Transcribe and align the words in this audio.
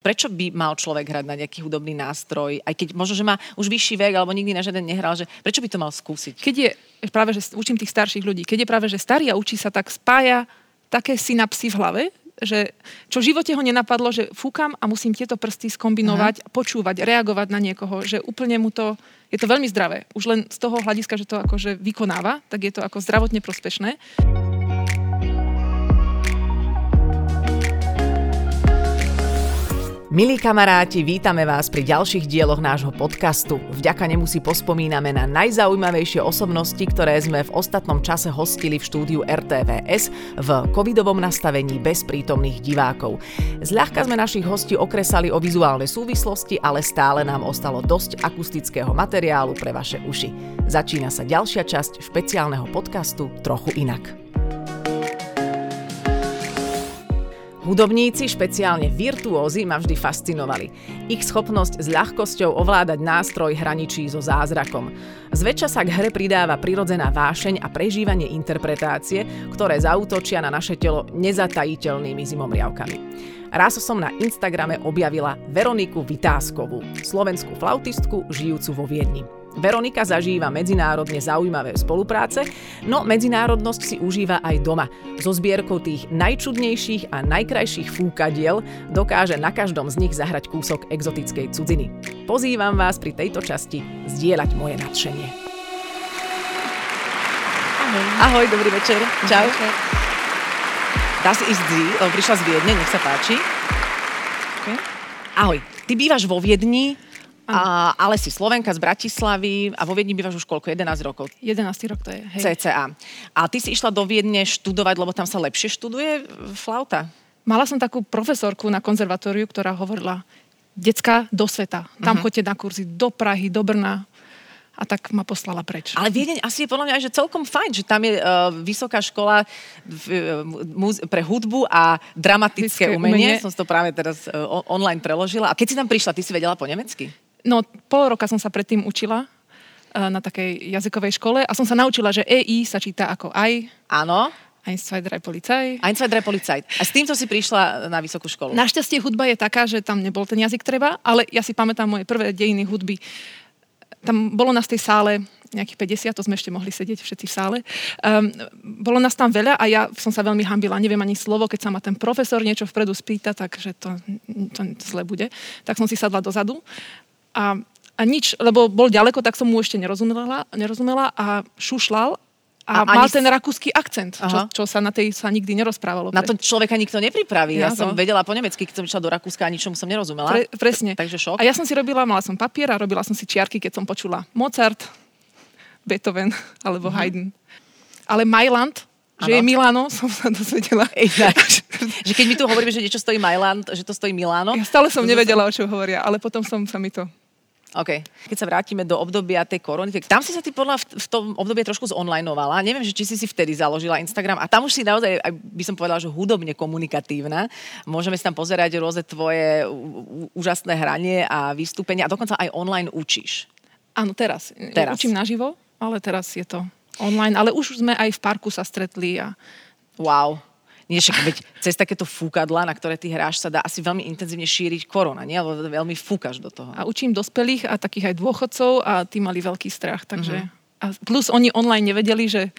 Prečo 0.00 0.32
by 0.32 0.48
mal 0.56 0.72
človek 0.80 1.12
hrať 1.12 1.24
na 1.28 1.36
nejaký 1.36 1.60
hudobný 1.60 1.92
nástroj, 1.92 2.56
aj 2.64 2.72
keď 2.72 2.96
možno, 2.96 3.20
že 3.20 3.24
má 3.24 3.36
už 3.60 3.68
vyšší 3.68 4.00
vek, 4.00 4.16
alebo 4.16 4.32
nikdy 4.32 4.56
na 4.56 4.64
žiaden 4.64 4.80
nehral, 4.80 5.12
že 5.12 5.28
prečo 5.44 5.60
by 5.60 5.68
to 5.68 5.76
mal 5.76 5.92
skúsiť? 5.92 6.40
Keď 6.40 6.54
je, 6.56 6.70
práve 7.12 7.36
že 7.36 7.52
učím 7.52 7.76
tých 7.76 7.92
starších 7.92 8.24
ľudí, 8.24 8.48
keď 8.48 8.64
je 8.64 8.70
práve 8.70 8.88
že 8.88 8.96
starý 8.96 9.28
a 9.28 9.36
učí 9.36 9.60
sa, 9.60 9.68
tak 9.68 9.92
spája 9.92 10.48
také 10.88 11.20
synapsy 11.20 11.68
v 11.68 11.76
hlave, 11.76 12.02
že 12.40 12.72
čo 13.12 13.20
v 13.20 13.28
živote 13.28 13.52
ho 13.52 13.60
nenapadlo, 13.60 14.08
že 14.08 14.32
fúkam 14.32 14.72
a 14.80 14.88
musím 14.88 15.12
tieto 15.12 15.36
prsty 15.36 15.68
skombinovať, 15.68 16.40
Aha. 16.40 16.48
počúvať, 16.48 17.04
reagovať 17.04 17.52
na 17.52 17.60
niekoho, 17.60 18.00
že 18.00 18.24
úplne 18.24 18.56
mu 18.56 18.72
to, 18.72 18.96
je 19.28 19.36
to 19.36 19.44
veľmi 19.44 19.68
zdravé. 19.68 20.08
Už 20.16 20.24
len 20.32 20.40
z 20.48 20.56
toho 20.56 20.80
hľadiska, 20.80 21.20
že 21.20 21.28
to 21.28 21.36
akože 21.44 21.76
vykonáva, 21.76 22.40
tak 22.48 22.64
je 22.64 22.72
to 22.72 22.80
ako 22.80 23.04
zdravotne 23.04 23.44
prospešné. 23.44 24.00
Milí 30.10 30.42
kamaráti, 30.42 31.06
vítame 31.06 31.46
vás 31.46 31.70
pri 31.70 31.86
ďalších 31.86 32.26
dieloch 32.26 32.58
nášho 32.58 32.90
podcastu. 32.90 33.62
Vďaka 33.78 34.10
nemu 34.10 34.26
si 34.26 34.42
pospomíname 34.42 35.14
na 35.14 35.22
najzaujímavejšie 35.30 36.18
osobnosti, 36.18 36.82
ktoré 36.82 37.14
sme 37.22 37.46
v 37.46 37.54
ostatnom 37.54 38.02
čase 38.02 38.26
hostili 38.26 38.82
v 38.82 38.86
štúdiu 38.90 39.20
RTVS 39.22 40.10
v 40.34 40.48
covidovom 40.74 41.14
nastavení 41.14 41.78
bez 41.78 42.02
prítomných 42.02 42.58
divákov. 42.58 43.22
Zľahka 43.62 44.02
sme 44.02 44.18
našich 44.18 44.42
hostí 44.42 44.74
okresali 44.74 45.30
o 45.30 45.38
vizuálne 45.38 45.86
súvislosti, 45.86 46.58
ale 46.58 46.82
stále 46.82 47.22
nám 47.22 47.46
ostalo 47.46 47.78
dosť 47.78 48.18
akustického 48.26 48.90
materiálu 48.90 49.54
pre 49.54 49.70
vaše 49.70 50.02
uši. 50.02 50.34
Začína 50.66 51.14
sa 51.14 51.22
ďalšia 51.22 51.62
časť 51.62 52.02
špeciálneho 52.02 52.66
podcastu 52.74 53.30
Trochu 53.46 53.78
inak. 53.78 54.29
Hudobníci, 57.70 58.26
špeciálne 58.26 58.90
virtuózy, 58.90 59.62
ma 59.62 59.78
vždy 59.78 59.94
fascinovali. 59.94 60.74
Ich 61.06 61.22
schopnosť 61.22 61.78
s 61.78 61.86
ľahkosťou 61.86 62.50
ovládať 62.58 62.98
nástroj 62.98 63.54
hraničí 63.54 64.10
so 64.10 64.18
zázrakom. 64.18 64.90
Zväčša 65.30 65.70
sa 65.70 65.86
k 65.86 65.94
hre 65.94 66.10
pridáva 66.10 66.58
prirodzená 66.58 67.14
vášeň 67.14 67.62
a 67.62 67.70
prežívanie 67.70 68.26
interpretácie, 68.34 69.22
ktoré 69.54 69.78
zautočia 69.78 70.42
na 70.42 70.50
naše 70.50 70.74
telo 70.74 71.06
nezatajiteľnými 71.14 72.26
zimomriavkami. 72.26 72.96
Raz 73.54 73.78
som 73.78 74.02
na 74.02 74.10
Instagrame 74.18 74.82
objavila 74.82 75.38
Veroniku 75.54 76.02
Vytázkovú, 76.02 76.82
slovenskú 77.06 77.54
flautistku 77.54 78.26
žijúcu 78.34 78.70
vo 78.74 78.82
Viedni. 78.90 79.22
Veronika 79.58 80.06
zažíva 80.06 80.46
medzinárodne 80.52 81.18
zaujímavé 81.18 81.74
spolupráce, 81.74 82.46
no 82.86 83.02
medzinárodnosť 83.02 83.82
si 83.82 83.96
užíva 83.98 84.38
aj 84.46 84.56
doma. 84.62 84.86
So 85.18 85.34
zbierkou 85.34 85.82
tých 85.82 86.06
najčudnejších 86.14 87.10
a 87.10 87.26
najkrajších 87.26 87.90
fúkadiel 87.90 88.62
dokáže 88.94 89.34
na 89.34 89.50
každom 89.50 89.90
z 89.90 90.06
nich 90.06 90.14
zahrať 90.14 90.46
kúsok 90.46 90.86
exotickej 90.94 91.50
cudziny. 91.50 91.90
Pozývam 92.30 92.78
vás 92.78 93.02
pri 93.02 93.10
tejto 93.10 93.42
časti 93.42 93.82
zdieľať 94.06 94.50
moje 94.54 94.78
nadšenie. 94.78 95.28
Ahoj. 97.90 98.04
Ahoj, 98.22 98.44
dobrý 98.54 98.70
večer. 98.70 99.02
Čau. 99.26 99.50
Večer. 99.50 99.72
Dá 101.20 101.36
si 101.36 101.44
ísť 101.52 101.62
dzi, 101.68 101.82
prišla 102.00 102.34
z 102.38 102.42
Viedne, 102.48 102.72
nech 102.80 102.88
sa 102.88 102.96
páči. 102.96 103.36
Okay. 104.64 104.76
Ahoj, 105.36 105.60
ty 105.84 105.92
bývaš 105.92 106.24
vo 106.24 106.40
Viedni, 106.40 106.96
a, 107.50 107.92
ale 107.98 108.14
si 108.16 108.30
Slovenka 108.30 108.70
z 108.70 108.78
Bratislavy 108.78 109.74
a 109.74 109.82
vo 109.82 109.92
Viedni 109.98 110.14
bývaš 110.14 110.38
už 110.38 110.46
koľko? 110.46 110.70
11 110.70 110.86
rokov? 111.02 111.26
11 111.42 111.90
rok 111.90 112.00
to 112.06 112.14
je, 112.14 112.22
hej. 112.22 112.42
CCA. 112.54 112.86
A 113.34 113.40
ty 113.50 113.58
si 113.58 113.74
išla 113.74 113.90
do 113.90 114.06
Viedne 114.06 114.46
študovať, 114.46 114.94
lebo 114.96 115.10
tam 115.10 115.26
sa 115.26 115.42
lepšie 115.42 115.74
študuje 115.74 116.30
flauta? 116.54 117.10
Mala 117.42 117.66
som 117.66 117.80
takú 117.80 118.04
profesorku 118.04 118.70
na 118.70 118.78
konzervatóriu, 118.78 119.48
ktorá 119.50 119.74
hovorila, 119.74 120.22
decka 120.78 121.26
do 121.34 121.50
sveta. 121.50 121.90
Tam 121.98 122.16
uh-huh. 122.16 122.22
choďte 122.22 122.46
na 122.46 122.54
kurzy 122.54 122.84
do 122.86 123.10
Prahy, 123.10 123.50
do 123.50 123.66
Brna 123.66 124.06
a 124.80 124.88
tak 124.88 125.12
ma 125.12 125.28
poslala 125.28 125.60
preč. 125.60 125.92
Ale 125.92 126.08
Viedeň 126.08 126.40
asi 126.40 126.64
je 126.64 126.72
podľa 126.72 126.88
mňa 126.88 127.04
že 127.04 127.12
celkom 127.12 127.44
fajn, 127.44 127.70
že 127.76 127.84
tam 127.84 128.00
je 128.00 128.16
uh, 128.16 128.48
vysoká 128.64 129.04
škola 129.04 129.44
v, 129.84 130.04
uh, 130.40 131.04
pre 131.04 131.20
hudbu 131.20 131.68
a 131.68 132.00
dramatické 132.16 132.88
umenie. 132.96 133.36
umenie. 133.36 133.44
Som 133.44 133.52
to 133.52 133.68
práve 133.68 133.92
teraz 133.92 134.24
uh, 134.32 134.64
online 134.72 135.04
preložila. 135.04 135.52
A 135.52 135.54
keď 135.58 135.66
si 135.68 135.76
tam 135.76 135.84
prišla, 135.84 136.16
ty 136.16 136.24
si 136.24 136.32
vedela 136.32 136.56
po 136.56 136.64
nemecky? 136.64 137.12
No, 137.44 137.64
pol 137.88 138.12
roka 138.12 138.28
som 138.28 138.38
sa 138.38 138.52
predtým 138.52 138.84
učila 138.84 139.24
uh, 139.24 140.08
na 140.12 140.20
takej 140.20 140.70
jazykovej 140.76 141.16
škole 141.16 141.40
a 141.44 141.52
som 141.56 141.64
sa 141.64 141.78
naučila, 141.78 142.12
že 142.12 142.26
EI 142.26 142.64
sa 142.68 142.78
číta 142.78 143.08
ako 143.08 143.32
aj. 143.32 143.68
Áno. 143.88 144.30
Ein, 144.60 144.76
zwei, 144.76 145.00
drei, 145.00 145.24
Polizei. 145.24 145.80
Ein, 145.80 145.96
zwei, 145.96 146.08
drei, 146.08 146.20
Polizei. 146.20 146.60
A 146.76 146.84
s 146.84 146.92
týmto 146.92 147.16
si 147.16 147.24
prišla 147.24 147.88
na 147.88 147.96
vysokú 148.04 148.28
školu? 148.28 148.52
Našťastie 148.52 149.00
hudba 149.00 149.24
je 149.24 149.36
taká, 149.40 149.64
že 149.64 149.80
tam 149.80 150.04
nebol 150.04 150.28
ten 150.28 150.36
jazyk 150.36 150.60
treba, 150.60 151.00
ale 151.00 151.24
ja 151.32 151.40
si 151.40 151.56
pamätám 151.56 151.88
moje 151.88 152.04
prvé 152.04 152.36
dejiny 152.36 152.68
hudby. 152.68 153.00
Tam 154.04 154.36
bolo 154.36 154.52
nás 154.52 154.68
tej 154.68 154.84
sále 154.84 155.24
nejakých 155.50 156.12
50, 156.14 156.18
to 156.18 156.22
sme 156.22 156.38
ešte 156.38 156.52
mohli 156.54 156.70
sedieť 156.70 157.02
všetci 157.02 157.26
v 157.26 157.32
sále. 157.32 157.58
Um, 158.04 158.30
bolo 158.62 159.02
nás 159.02 159.18
tam 159.18 159.34
veľa 159.34 159.58
a 159.58 159.64
ja 159.66 159.90
som 159.98 160.14
sa 160.14 160.22
veľmi 160.22 160.46
hambila, 160.46 160.78
neviem 160.78 161.00
ani 161.02 161.18
slovo, 161.18 161.50
keď 161.50 161.60
sa 161.66 161.70
ma 161.74 161.82
ten 161.82 161.98
profesor 161.98 162.38
niečo 162.38 162.70
vpredu 162.70 162.94
spýta, 162.94 163.34
takže 163.34 163.74
to, 163.74 163.90
to 164.54 164.60
zle 164.78 165.02
bude. 165.02 165.26
Tak 165.66 165.74
som 165.74 165.90
si 165.90 165.98
sadla 165.98 166.22
dozadu 166.22 166.62
a, 167.36 167.58
a 167.96 168.02
nič, 168.02 168.38
lebo 168.40 168.66
bol 168.66 168.88
ďaleko, 168.88 169.20
tak 169.20 169.36
som 169.36 169.46
mu 169.46 169.60
ešte 169.60 169.76
nerozumela, 169.76 170.48
nerozumela 170.54 171.12
a 171.14 171.44
šušlal 171.60 172.16
a, 172.70 172.72
a 172.72 172.86
mal 172.86 173.10
ani... 173.10 173.14
ten 173.18 173.26
rakúsky 173.26 173.74
akcent, 173.74 174.20
čo, 174.20 174.38
čo 174.54 174.62
sa 174.62 174.78
na 174.78 174.94
tej 174.94 175.10
sa 175.10 175.26
nikdy 175.26 175.58
nerozprávalo. 175.58 176.14
Na 176.14 176.22
to 176.22 176.38
človeka 176.38 176.78
nikto 176.78 177.02
nepripraví. 177.02 177.58
Ja, 177.58 177.68
ja 177.68 177.70
som 177.74 177.98
vedela 177.98 178.22
po 178.22 178.30
nemecky, 178.30 178.62
keď 178.62 178.74
som 178.78 178.84
išla 178.86 179.00
do 179.02 179.10
Rakúska 179.10 179.42
a 179.42 179.50
ničomu 179.50 179.74
som 179.74 179.90
nerozumela. 179.90 180.30
Pre, 180.30 180.46
presne. 180.54 180.94
Takže 180.94 181.18
šok. 181.18 181.36
A 181.40 181.42
ja 181.42 181.50
som 181.50 181.66
si 181.66 181.74
robila, 181.74 182.06
mala 182.06 182.22
som 182.22 182.38
papier 182.38 182.70
a 182.70 182.78
robila 182.78 183.02
som 183.02 183.16
si 183.16 183.26
čiarky, 183.26 183.58
keď 183.58 183.80
som 183.80 183.84
počula 183.88 184.22
Mozart, 184.30 184.86
Beethoven 185.82 186.30
alebo 186.62 186.92
uh-huh. 186.92 187.00
Haydn. 187.00 187.34
Ale 188.06 188.22
Mailand, 188.22 188.86
ano. 189.20 189.28
že 189.28 189.30
je 189.36 189.42
Milano, 189.44 189.82
som 189.92 190.08
sa 190.08 190.32
dozvedela. 190.32 190.88
že 192.08 192.12
keď 192.16 192.24
mi 192.24 192.34
tu 192.34 192.48
hovoríme, 192.48 192.72
že 192.72 192.80
niečo 192.80 192.98
stojí 192.98 193.20
Mailand, 193.20 193.68
že 193.76 193.84
to 193.84 193.92
stojí 193.92 194.16
Milano. 194.16 194.56
Ja 194.56 194.64
stále 194.64 194.88
som 194.88 195.04
nevedela, 195.04 195.44
o 195.44 195.52
čo 195.52 195.68
hovoria, 195.68 196.00
ale 196.00 196.16
potom 196.16 196.40
som 196.40 196.64
sa 196.64 196.80
mi 196.80 196.88
to 196.88 197.04
OK. 197.70 198.02
Keď 198.02 198.34
sa 198.34 198.48
vrátime 198.50 198.82
do 198.82 198.98
obdobia 198.98 199.46
tej 199.46 199.62
korony, 199.62 199.94
tak 199.94 200.10
tam 200.10 200.26
si 200.26 200.34
sa 200.34 200.42
ty 200.42 200.50
podľa 200.50 200.82
v, 200.82 200.98
v 200.98 201.06
tom 201.06 201.24
období 201.38 201.62
trošku 201.62 201.86
zonlineovala. 201.86 202.66
Neviem, 202.66 202.82
že 202.82 202.90
či 202.90 203.06
si 203.06 203.14
si 203.14 203.30
vtedy 203.30 203.54
založila 203.54 204.02
Instagram 204.02 204.42
a 204.42 204.50
tam 204.50 204.66
už 204.66 204.74
si 204.74 204.82
naozaj, 204.82 205.22
by 205.30 205.62
som 205.62 205.78
povedala, 205.78 206.02
že 206.02 206.10
hudobne 206.10 206.50
komunikatívna. 206.50 207.46
Môžeme 207.86 208.18
si 208.18 208.26
tam 208.26 208.34
pozerať 208.34 208.74
rôzne 208.82 209.06
tvoje 209.06 209.70
úžasné 210.34 210.74
hranie 210.74 211.22
a 211.30 211.54
vystúpenia 211.54 212.10
a 212.10 212.12
dokonca 212.12 212.34
aj 212.42 212.50
online 212.50 212.90
učíš. 212.90 213.46
Áno, 213.94 214.18
teraz. 214.18 214.50
teraz. 214.74 214.98
Učím 214.98 215.14
naživo, 215.14 215.54
ale 215.78 216.02
teraz 216.02 216.26
je 216.34 216.42
to 216.42 216.66
online. 217.00 217.34
Ale 217.34 217.50
už 217.50 217.80
sme 217.80 217.96
aj 217.96 218.16
v 218.16 218.22
parku 218.22 218.52
sa 218.52 218.62
stretli 218.62 219.18
a 219.18 219.32
Wow. 220.00 220.40
Nie, 220.90 220.98
však 220.98 221.18
veď 221.22 221.36
cez 221.62 221.78
takéto 221.78 222.02
fúkadla, 222.02 222.66
na 222.66 222.74
ktoré 222.74 222.98
ty 222.98 223.14
hráš, 223.14 223.38
sa 223.38 223.46
dá 223.46 223.62
asi 223.62 223.78
veľmi 223.78 224.10
intenzívne 224.10 224.42
šíriť 224.42 224.90
korona, 224.90 225.22
nie? 225.22 225.38
Lebo 225.38 225.62
veľmi 225.62 225.94
fúkaš 225.94 226.42
do 226.42 226.50
toho. 226.50 226.74
A 226.74 226.82
učím 226.82 227.14
dospelých 227.14 227.70
a 227.70 227.78
takých 227.78 228.10
aj 228.10 228.14
dôchodcov 228.18 228.82
a 228.82 229.06
tí 229.06 229.22
mali 229.22 229.38
veľký 229.38 229.70
strach, 229.70 230.02
takže... 230.02 230.42
Uh-huh. 230.42 230.58
A 230.80 230.96
plus 231.04 231.28
oni 231.28 231.52
online 231.52 231.92
nevedeli, 231.92 232.24
že 232.24 232.50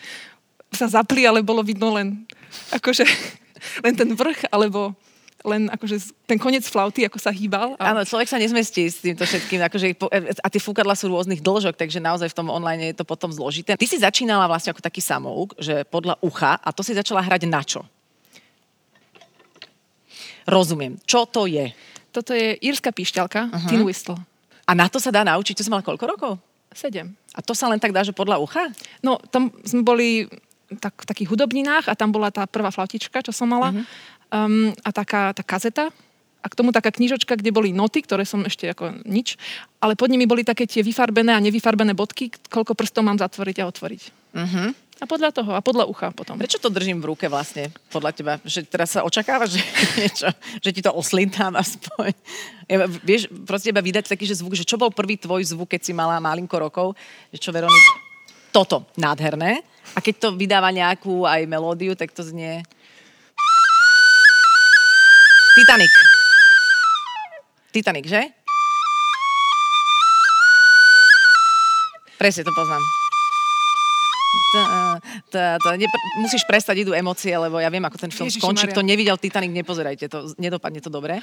sa 0.69 0.85
zapli, 0.85 1.25
ale 1.25 1.41
bolo 1.41 1.65
vidno 1.65 1.89
len 1.91 2.23
akože 2.71 3.03
len 3.83 3.93
ten 3.99 4.13
vrch, 4.13 4.47
alebo 4.53 4.95
len 5.41 5.67
akože 5.69 6.13
ten 6.29 6.37
koniec 6.37 6.65
flauty, 6.65 7.05
ako 7.05 7.17
sa 7.17 7.33
hýbal. 7.33 7.73
A... 7.81 7.93
Áno, 7.93 8.05
človek 8.05 8.29
sa 8.29 8.37
nezmestí 8.37 8.85
s 8.87 9.01
týmto 9.01 9.25
všetkým. 9.25 9.61
Akože, 9.65 9.97
a 10.41 10.47
tie 10.49 10.61
fúkadla 10.61 10.93
sú 10.93 11.09
rôznych 11.09 11.41
dĺžok, 11.41 11.77
takže 11.77 11.97
naozaj 11.97 12.29
v 12.29 12.37
tom 12.37 12.47
online 12.53 12.93
je 12.93 13.01
to 13.01 13.05
potom 13.05 13.33
zložité. 13.33 13.73
Ty 13.73 13.87
si 13.89 13.97
začínala 13.97 14.45
vlastne 14.45 14.73
ako 14.73 14.85
taký 14.85 15.01
samouk, 15.01 15.57
že 15.57 15.85
podľa 15.89 16.21
ucha, 16.21 16.61
a 16.61 16.69
to 16.69 16.85
si 16.85 16.93
začala 16.93 17.25
hrať 17.25 17.41
na 17.49 17.61
čo? 17.65 17.81
Rozumiem. 20.45 20.97
Čo 21.05 21.29
to 21.29 21.45
je? 21.45 21.69
Toto 22.11 22.33
je 22.33 22.57
írska 22.59 22.91
píšťalka, 22.91 23.49
uh-huh. 23.49 23.69
tin 23.69 23.85
whistle. 23.85 24.19
A 24.67 24.71
na 24.75 24.89
to 24.89 24.99
sa 24.99 25.13
dá 25.13 25.23
naučiť? 25.23 25.57
To 25.57 25.63
si 25.63 25.71
mala 25.71 25.85
koľko 25.85 26.05
rokov? 26.05 26.33
Sedem. 26.71 27.15
A 27.35 27.43
to 27.43 27.51
sa 27.51 27.67
len 27.67 27.79
tak 27.79 27.91
dá, 27.91 28.03
že 28.03 28.15
podľa 28.15 28.39
ucha? 28.39 28.71
No, 29.03 29.19
tam 29.31 29.51
sme 29.63 29.83
boli 29.83 30.27
tak, 30.79 31.03
v 31.03 31.07
takých 31.07 31.29
hudobninách 31.35 31.91
a 31.91 31.97
tam 31.99 32.15
bola 32.15 32.31
tá 32.31 32.47
prvá 32.47 32.71
flautička, 32.71 33.19
čo 33.23 33.35
som 33.35 33.51
mala. 33.51 33.75
Uh-huh. 33.75 33.83
Um, 34.31 34.71
a 34.87 34.89
taká 34.95 35.35
tá 35.35 35.43
kazeta. 35.43 35.91
A 36.41 36.49
k 36.49 36.57
tomu 36.57 36.73
taká 36.73 36.89
knižočka, 36.89 37.37
kde 37.37 37.53
boli 37.53 37.69
noty, 37.69 38.01
ktoré 38.01 38.25
som 38.25 38.41
ešte 38.41 38.65
ako 38.65 39.05
nič. 39.05 39.37
Ale 39.77 39.93
pod 39.93 40.09
nimi 40.09 40.25
boli 40.25 40.41
také 40.41 40.65
tie 40.65 40.81
vyfarbené 40.81 41.37
a 41.37 41.43
nevyfarbené 41.43 41.93
bodky, 41.93 42.33
koľko 42.49 42.73
prstov 42.73 43.05
mám 43.05 43.21
zatvoriť 43.21 43.61
a 43.61 43.69
otvoriť. 43.69 44.01
Uh-huh. 44.33 44.73
A 45.01 45.09
podľa 45.09 45.33
toho, 45.33 45.57
a 45.57 45.61
podľa 45.65 45.89
ucha 45.89 46.13
potom. 46.13 46.37
Prečo 46.37 46.61
to 46.61 46.69
držím 46.69 47.01
v 47.01 47.09
ruke 47.13 47.25
vlastne, 47.25 47.73
podľa 47.89 48.11
teba? 48.13 48.33
Že 48.45 48.69
teraz 48.69 48.93
sa 48.93 49.01
očakáva, 49.01 49.49
že 49.49 49.57
niečo, 50.01 50.29
že 50.61 50.69
ti 50.69 50.81
to 50.85 50.93
oslintám 50.93 51.57
aspoň. 51.57 52.13
Ja, 52.69 52.85
vieš, 52.85 53.25
proste 53.49 53.73
iba 53.73 53.81
vydať 53.81 54.13
taký 54.13 54.29
že 54.29 54.37
zvuk, 54.37 54.53
že 54.53 54.65
čo 54.65 54.77
bol 54.77 54.93
prvý 54.93 55.17
tvoj 55.17 55.41
zvuk, 55.41 55.73
keď 55.73 55.81
si 55.89 55.93
mala 55.93 56.21
malinko 56.21 56.53
rokov? 56.53 56.93
Že 57.33 57.37
čo, 57.37 57.49
Veronik? 57.49 57.85
Toto, 58.53 58.85
nádherné. 58.93 59.65
A 59.97 60.05
keď 60.05 60.15
to 60.21 60.27
vydáva 60.37 60.69
nejakú 60.69 61.25
aj 61.25 61.49
melódiu, 61.49 61.97
tak 61.97 62.13
to 62.13 62.21
znie... 62.21 62.61
Titanic. 65.51 65.93
Titanic, 67.75 68.05
že? 68.07 68.21
Presne 72.15 72.47
to 72.47 72.53
poznám. 72.55 72.79
To, 74.51 74.61
to, 75.31 75.39
to, 75.59 75.69
nepr- 75.75 76.03
musíš 76.23 76.43
prestať, 76.47 76.87
idú 76.87 76.95
emócie, 76.95 77.35
lebo 77.35 77.59
ja 77.59 77.67
viem, 77.67 77.83
ako 77.83 77.99
ten 77.99 78.11
film 78.11 78.31
Ježiši 78.31 78.39
skončí. 78.39 78.63
Maria. 78.67 78.75
Kto 78.75 78.83
nevidel 78.83 79.17
Titanic, 79.19 79.51
nepozerajte, 79.51 80.07
to 80.07 80.31
nedopadne 80.39 80.79
to 80.79 80.87
dobre. 80.87 81.19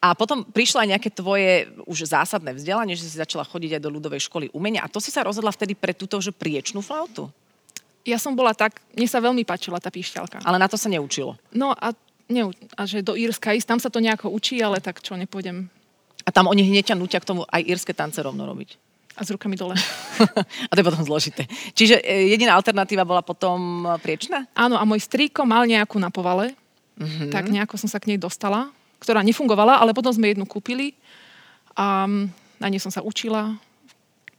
A 0.00 0.12
potom 0.12 0.44
prišlo 0.44 0.84
aj 0.84 0.88
nejaké 0.96 1.08
tvoje 1.12 1.72
už 1.88 2.08
zásadné 2.08 2.52
vzdelanie, 2.56 2.96
že 2.96 3.08
si 3.08 3.16
začala 3.16 3.48
chodiť 3.48 3.80
aj 3.80 3.82
do 3.84 3.92
ľudovej 3.92 4.28
školy 4.28 4.52
umenia. 4.52 4.84
A 4.84 4.92
to 4.92 5.00
si 5.00 5.08
sa 5.08 5.24
rozhodla 5.24 5.52
vtedy 5.56 5.72
pre 5.72 5.96
túto 5.96 6.20
že 6.20 6.36
priečnú 6.36 6.84
flautu. 6.84 7.32
Ja 8.04 8.16
som 8.16 8.32
bola 8.36 8.52
tak, 8.56 8.80
mne 8.96 9.08
sa 9.08 9.20
veľmi 9.20 9.44
páčila 9.44 9.80
tá 9.80 9.92
píšťalka. 9.92 10.44
Ale 10.44 10.56
na 10.56 10.68
to 10.68 10.80
sa 10.80 10.88
neučilo. 10.88 11.36
No 11.52 11.72
a, 11.76 11.92
ne, 12.30 12.48
a 12.78 12.82
že 12.86 13.02
do 13.02 13.18
Írska 13.18 13.52
ísť, 13.52 13.68
tam 13.68 13.80
sa 13.82 13.90
to 13.90 13.98
nejako 13.98 14.30
učí, 14.30 14.62
ale 14.62 14.78
tak 14.78 15.02
čo, 15.02 15.18
nepôjdem 15.18 15.68
A 16.24 16.30
tam 16.30 16.46
oni 16.46 16.62
hneď 16.62 16.94
ťa 16.94 17.00
nutia 17.00 17.20
k 17.20 17.28
tomu 17.28 17.42
aj 17.50 17.66
írske 17.66 17.92
tance 17.92 18.16
rovno 18.22 18.46
robiť. 18.46 18.78
a 19.18 19.26
s 19.26 19.28
rukami 19.34 19.58
dole. 19.58 19.76
a 20.70 20.72
to 20.72 20.80
je 20.80 20.86
potom 20.86 21.04
zložité. 21.04 21.44
Čiže 21.76 22.00
e, 22.00 22.32
jediná 22.32 22.56
alternatíva 22.56 23.04
bola 23.04 23.20
potom 23.20 23.84
e, 23.84 23.98
priečná? 24.00 24.48
Áno, 24.56 24.80
a 24.80 24.86
môj 24.88 25.04
strýko 25.04 25.44
mal 25.44 25.68
nejakú 25.68 26.00
na 26.00 26.08
povale, 26.08 26.56
mm-hmm. 26.96 27.28
tak 27.28 27.50
nejako 27.50 27.76
som 27.76 27.90
sa 27.90 28.00
k 28.00 28.14
nej 28.14 28.18
dostala, 28.22 28.72
ktorá 29.02 29.20
nefungovala, 29.20 29.76
ale 29.82 29.92
potom 29.92 30.14
sme 30.14 30.32
jednu 30.32 30.46
kúpili 30.48 30.96
a 31.76 32.08
na 32.60 32.66
nej 32.70 32.80
som 32.80 32.92
sa 32.92 33.04
učila. 33.04 33.58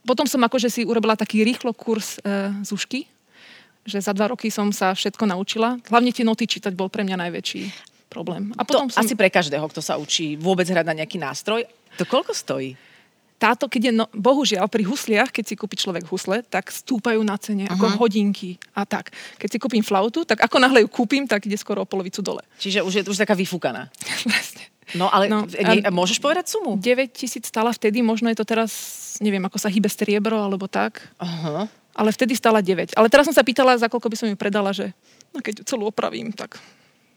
Potom 0.02 0.26
som 0.26 0.42
akože 0.42 0.66
si 0.66 0.82
urobila 0.82 1.14
taký 1.14 1.46
rýchlo 1.46 1.70
kurz 1.76 2.18
e, 2.24 2.50
z 2.64 2.70
ušky, 2.74 3.11
že 3.82 3.98
za 3.98 4.14
dva 4.14 4.30
roky 4.30 4.48
som 4.48 4.70
sa 4.70 4.94
všetko 4.94 5.26
naučila. 5.26 5.78
Hlavne 5.90 6.14
tie 6.14 6.22
noty 6.26 6.46
čítať 6.46 6.72
bol 6.74 6.86
pre 6.88 7.02
mňa 7.02 7.16
najväčší 7.28 7.62
problém. 8.06 8.52
A 8.60 8.62
To 8.62 8.68
potom 8.68 8.86
som... 8.92 9.00
asi 9.00 9.16
pre 9.16 9.32
každého, 9.32 9.64
kto 9.72 9.80
sa 9.80 9.96
učí 9.96 10.36
vôbec 10.36 10.68
hrať 10.68 10.84
na 10.84 10.94
nejaký 11.02 11.16
nástroj. 11.16 11.64
To 11.96 12.04
koľko 12.04 12.32
stojí? 12.36 12.76
táto, 13.42 13.66
keď 13.66 13.90
je, 13.90 13.92
no, 13.98 14.06
bohužiaľ, 14.14 14.70
pri 14.70 14.86
husliach, 14.86 15.34
keď 15.34 15.44
si 15.50 15.54
kúpi 15.58 15.74
človek 15.74 16.06
husle, 16.06 16.46
tak 16.46 16.70
stúpajú 16.70 17.26
na 17.26 17.34
cene, 17.34 17.66
uh-huh. 17.66 17.74
ako 17.74 18.06
hodinky 18.06 18.54
a 18.70 18.86
tak. 18.86 19.10
Keď 19.42 19.48
si 19.50 19.58
kúpim 19.58 19.82
flautu, 19.82 20.22
tak 20.22 20.38
ako 20.46 20.62
náhle 20.62 20.86
ju 20.86 20.88
kúpim, 20.88 21.26
tak 21.26 21.42
ide 21.50 21.58
skoro 21.58 21.82
o 21.82 21.90
polovicu 21.90 22.22
dole. 22.22 22.46
Čiže 22.62 22.86
už 22.86 22.92
je 22.94 23.02
už 23.02 23.18
taká 23.18 23.34
vyfúkaná. 23.34 23.90
Presne. 24.30 24.70
No 24.94 25.10
ale 25.10 25.26
No, 25.26 25.42
a- 25.42 25.90
môžeš 25.90 26.22
povedať 26.22 26.54
sumu? 26.54 26.78
9 26.78 27.10
tisíc 27.10 27.50
stála 27.50 27.74
vtedy, 27.74 27.98
možno 27.98 28.30
je 28.30 28.38
to 28.38 28.46
teraz, 28.46 28.70
neviem, 29.18 29.42
ako 29.42 29.58
sa 29.58 29.66
hýbe 29.66 29.90
striebro 29.90 30.38
alebo 30.38 30.70
tak, 30.70 31.02
Aha. 31.18 31.66
Ale 31.92 32.10
vtedy 32.12 32.32
stála 32.36 32.64
9. 32.64 32.96
Ale 32.96 33.08
teraz 33.12 33.28
som 33.28 33.36
sa 33.36 33.44
pýtala, 33.44 33.76
za 33.76 33.88
koľko 33.88 34.08
by 34.08 34.16
som 34.16 34.28
ju 34.28 34.36
predala, 34.36 34.72
že 34.72 34.92
no 35.32 35.40
keď 35.44 35.62
ju 35.62 35.64
celú 35.68 35.84
opravím, 35.88 36.32
tak 36.32 36.56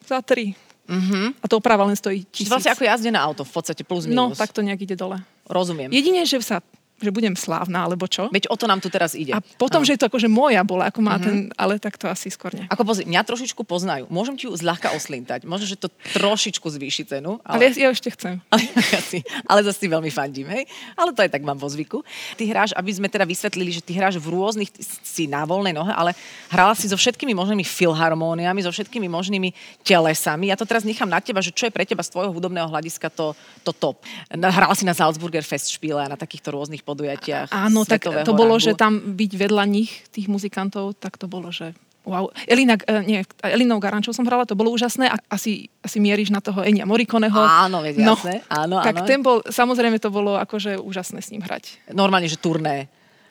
za 0.06 0.20
3. 0.22 0.56
Mhm. 0.86 1.42
A 1.42 1.46
to 1.50 1.58
oprava 1.58 1.82
len 1.90 1.98
stojí 1.98 2.24
Čiže 2.30 2.32
tisíc. 2.32 2.52
vlastne 2.52 2.72
ako 2.78 2.86
jazdené 2.86 3.18
auto, 3.18 3.42
v 3.42 3.54
podstate 3.54 3.82
plus 3.82 4.06
no, 4.06 4.30
minus. 4.30 4.38
tak 4.38 4.54
to 4.54 4.62
nejak 4.62 4.86
ide 4.86 4.94
dole. 4.94 5.18
Rozumiem. 5.50 5.90
Jedine, 5.90 6.26
že 6.30 6.38
sa 6.46 6.62
že 6.96 7.12
budem 7.12 7.36
slávna, 7.36 7.84
alebo 7.84 8.08
čo. 8.08 8.32
Veď 8.32 8.48
o 8.48 8.56
to 8.56 8.72
nám 8.72 8.80
tu 8.80 8.88
teraz 8.88 9.20
ide. 9.20 9.36
A 9.36 9.44
potom, 9.44 9.84
Áno. 9.84 9.88
že 9.88 10.00
je 10.00 10.02
to 10.02 10.08
akože 10.08 10.32
moja 10.32 10.64
bola, 10.64 10.88
ako 10.88 11.00
má 11.04 11.20
ten, 11.20 11.52
ale 11.60 11.76
tak 11.76 12.00
to 12.00 12.08
asi 12.08 12.32
skôr 12.32 12.56
nie. 12.56 12.64
Ako 12.72 12.88
pozri, 12.88 13.04
mňa 13.04 13.22
trošičku 13.28 13.68
poznajú. 13.68 14.08
Môžem 14.08 14.40
ti 14.40 14.48
ju 14.48 14.56
zľahka 14.56 14.96
oslintať. 14.96 15.44
Možno, 15.44 15.68
že 15.68 15.76
to 15.76 15.92
trošičku 16.16 16.64
zvýši 16.64 17.04
cenu. 17.04 17.44
Ale 17.44 17.68
ja, 17.68 17.88
ja 17.88 17.90
ešte 17.92 18.16
chcem. 18.16 18.40
Ale, 18.56 18.64
ja 18.72 19.02
si, 19.04 19.20
ale 19.44 19.60
zase 19.68 19.84
si 19.84 19.88
veľmi 19.92 20.08
fandím, 20.08 20.48
hej? 20.48 20.64
Ale 20.96 21.12
to 21.12 21.20
aj 21.20 21.32
tak 21.36 21.44
mám 21.44 21.60
vo 21.60 21.68
zvyku. 21.68 22.00
Ty 22.40 22.44
hráš, 22.48 22.72
aby 22.72 22.92
sme 22.96 23.12
teda 23.12 23.28
vysvetlili, 23.28 23.76
že 23.76 23.84
ty 23.84 23.92
hráš 23.92 24.16
v 24.16 24.32
rôznych, 24.32 24.72
si 25.04 25.28
na 25.28 25.44
voľnej 25.44 25.76
nohe, 25.76 25.92
ale 25.92 26.16
hrala 26.48 26.72
si 26.72 26.88
so 26.88 26.96
všetkými 26.96 27.36
možnými 27.36 27.68
filharmóniami, 27.68 28.64
so 28.64 28.72
všetkými 28.72 29.12
možnými 29.12 29.52
telesami. 29.84 30.48
Ja 30.48 30.56
to 30.56 30.64
teraz 30.64 30.88
nechám 30.88 31.12
na 31.12 31.20
teba, 31.20 31.44
že 31.44 31.52
čo 31.52 31.68
je 31.68 31.76
pre 31.76 31.84
teba 31.84 32.06
z 32.06 32.16
tvojho 32.16 32.32
hudobného 32.32 32.72
hľadiska 32.72 33.12
to, 33.12 33.36
to 33.68 33.76
top. 33.76 34.00
Hrala 34.32 34.72
si 34.78 34.88
na 34.88 34.96
Salzburger 34.96 35.44
Festspiele 35.44 36.00
a 36.00 36.08
na 36.08 36.16
takýchto 36.16 36.56
rôznych 36.56 36.85
podujatiach. 36.86 37.50
Áno, 37.50 37.82
tak 37.84 38.06
to 38.06 38.32
bolo, 38.32 38.56
rangu. 38.56 38.66
že 38.70 38.78
tam 38.78 39.18
byť 39.18 39.32
vedľa 39.34 39.64
nich, 39.66 40.06
tých 40.14 40.30
muzikantov, 40.30 40.94
tak 41.02 41.18
to 41.18 41.26
bolo, 41.26 41.50
že 41.50 41.74
wow. 42.06 42.30
Elina, 42.46 42.78
eh, 42.78 43.02
nie, 43.02 43.20
Elinou 43.42 43.82
Garančou 43.82 44.14
som 44.14 44.22
hrala, 44.30 44.46
to 44.46 44.54
bolo 44.54 44.70
úžasné 44.70 45.10
a 45.10 45.18
asi, 45.26 45.74
asi 45.82 45.98
mieríš 45.98 46.30
na 46.30 46.38
toho 46.38 46.62
Enia 46.62 46.86
Morikoneho. 46.86 47.42
Áno, 47.42 47.82
veď 47.82 48.06
jasné. 48.06 48.46
Áno, 48.46 48.78
tak 48.86 49.02
áno. 49.02 49.08
ten 49.10 49.20
bol, 49.26 49.42
samozrejme 49.42 49.98
to 49.98 50.14
bolo 50.14 50.38
akože 50.38 50.78
úžasné 50.78 51.26
s 51.26 51.34
ním 51.34 51.42
hrať. 51.42 51.82
Normálne, 51.90 52.30
že 52.30 52.38
turné. 52.38 52.86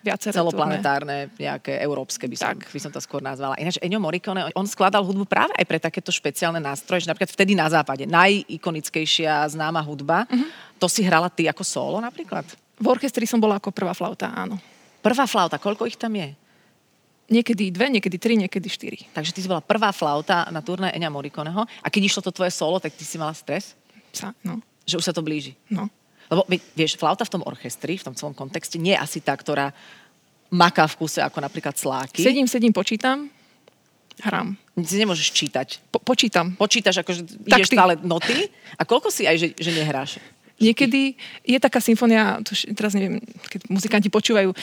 Viaceré 0.05 0.37
celoplanetárne, 0.37 1.33
nejaké 1.41 1.81
európske 1.81 2.29
by 2.29 2.37
som, 2.37 2.53
Tak. 2.53 2.69
by 2.69 2.77
som 2.77 2.93
to 2.93 3.01
skôr 3.01 3.25
nazvala. 3.25 3.57
Ináč 3.57 3.81
Ennio 3.81 3.97
Morricone, 4.05 4.53
on 4.53 4.69
skladal 4.69 5.01
hudbu 5.01 5.25
práve 5.25 5.57
aj 5.57 5.65
pre 5.65 5.81
takéto 5.81 6.13
špeciálne 6.13 6.61
nástroje, 6.61 7.07
že 7.07 7.09
napríklad 7.09 7.33
vtedy 7.33 7.57
na 7.57 7.73
západe, 7.73 8.05
najikonickejšia 8.05 9.49
známa 9.49 9.81
hudba, 9.81 10.29
Mhm. 10.29 10.77
to 10.77 10.93
si 10.93 11.01
hrala 11.09 11.33
ty 11.33 11.49
ako 11.49 11.65
solo 11.65 11.97
napríklad? 12.05 12.45
V 12.81 12.87
orchestri 12.87 13.25
som 13.25 13.39
bola 13.39 13.59
ako 13.59 13.71
prvá 13.71 13.95
flauta, 13.95 14.35
áno. 14.35 14.59
Prvá 14.99 15.25
flauta, 15.29 15.61
koľko 15.61 15.87
ich 15.87 15.95
tam 15.95 16.17
je? 16.17 16.33
Niekedy 17.25 17.73
dve, 17.73 17.89
niekedy 17.89 18.17
tri, 18.21 18.37
niekedy 18.37 18.69
štyri. 18.69 19.01
Takže 19.17 19.33
ty 19.33 19.41
si 19.41 19.49
bola 19.49 19.65
prvá 19.65 19.89
flauta 19.97 20.45
na 20.53 20.61
turné 20.61 20.93
Enia 20.93 21.09
Morriconeho 21.09 21.65
a 21.65 21.87
keď 21.89 22.03
išlo 22.05 22.21
to 22.21 22.35
tvoje 22.35 22.53
solo, 22.53 22.77
tak 22.77 22.93
ty 22.93 23.05
si 23.05 23.17
mala 23.17 23.33
stres? 23.33 23.73
Sa, 24.13 24.37
no, 24.45 24.61
Že 24.85 25.01
už 25.01 25.05
sa 25.09 25.15
to 25.17 25.25
blíži? 25.25 25.57
no. 25.73 25.89
Lebo 26.25 26.41
vie- 26.49 26.65
vieš, 26.73 26.97
flauta 26.97 27.21
v 27.29 27.33
tom 27.37 27.43
orchestri, 27.45 28.01
v 28.01 28.05
tom 28.09 28.17
celom 28.17 28.33
kontexte, 28.33 28.81
nie 28.81 28.97
je 28.97 29.01
asi 29.01 29.19
tá, 29.21 29.37
ktorá 29.37 29.77
maká 30.49 30.89
v 30.89 31.05
kuse 31.05 31.21
ako 31.21 31.37
napríklad 31.45 31.77
sláky. 31.77 32.25
Sedím, 32.25 32.49
sedím, 32.49 32.73
počítam, 32.73 33.29
hrám. 34.25 34.57
Si 34.89 34.97
nemôžeš 34.97 35.29
čítať. 35.37 35.85
Po, 35.93 36.01
počítam. 36.01 36.57
počítaš, 36.57 37.05
akože 37.05 37.29
ideš 37.45 37.69
stále 37.69 38.01
noty 38.01 38.49
a 38.73 38.83
koľko 38.89 39.13
si 39.13 39.29
aj, 39.29 39.37
že, 39.37 39.49
že 39.53 39.71
nehráš? 39.77 40.17
Niekedy 40.57 41.19
je 41.43 41.59
taká 41.59 41.79
symfónia, 41.79 42.39
tuž, 42.41 42.65
teraz 42.73 42.93
neviem, 42.93 43.19
keď 43.45 43.61
muzikanti 43.67 44.07
počúvajú, 44.07 44.55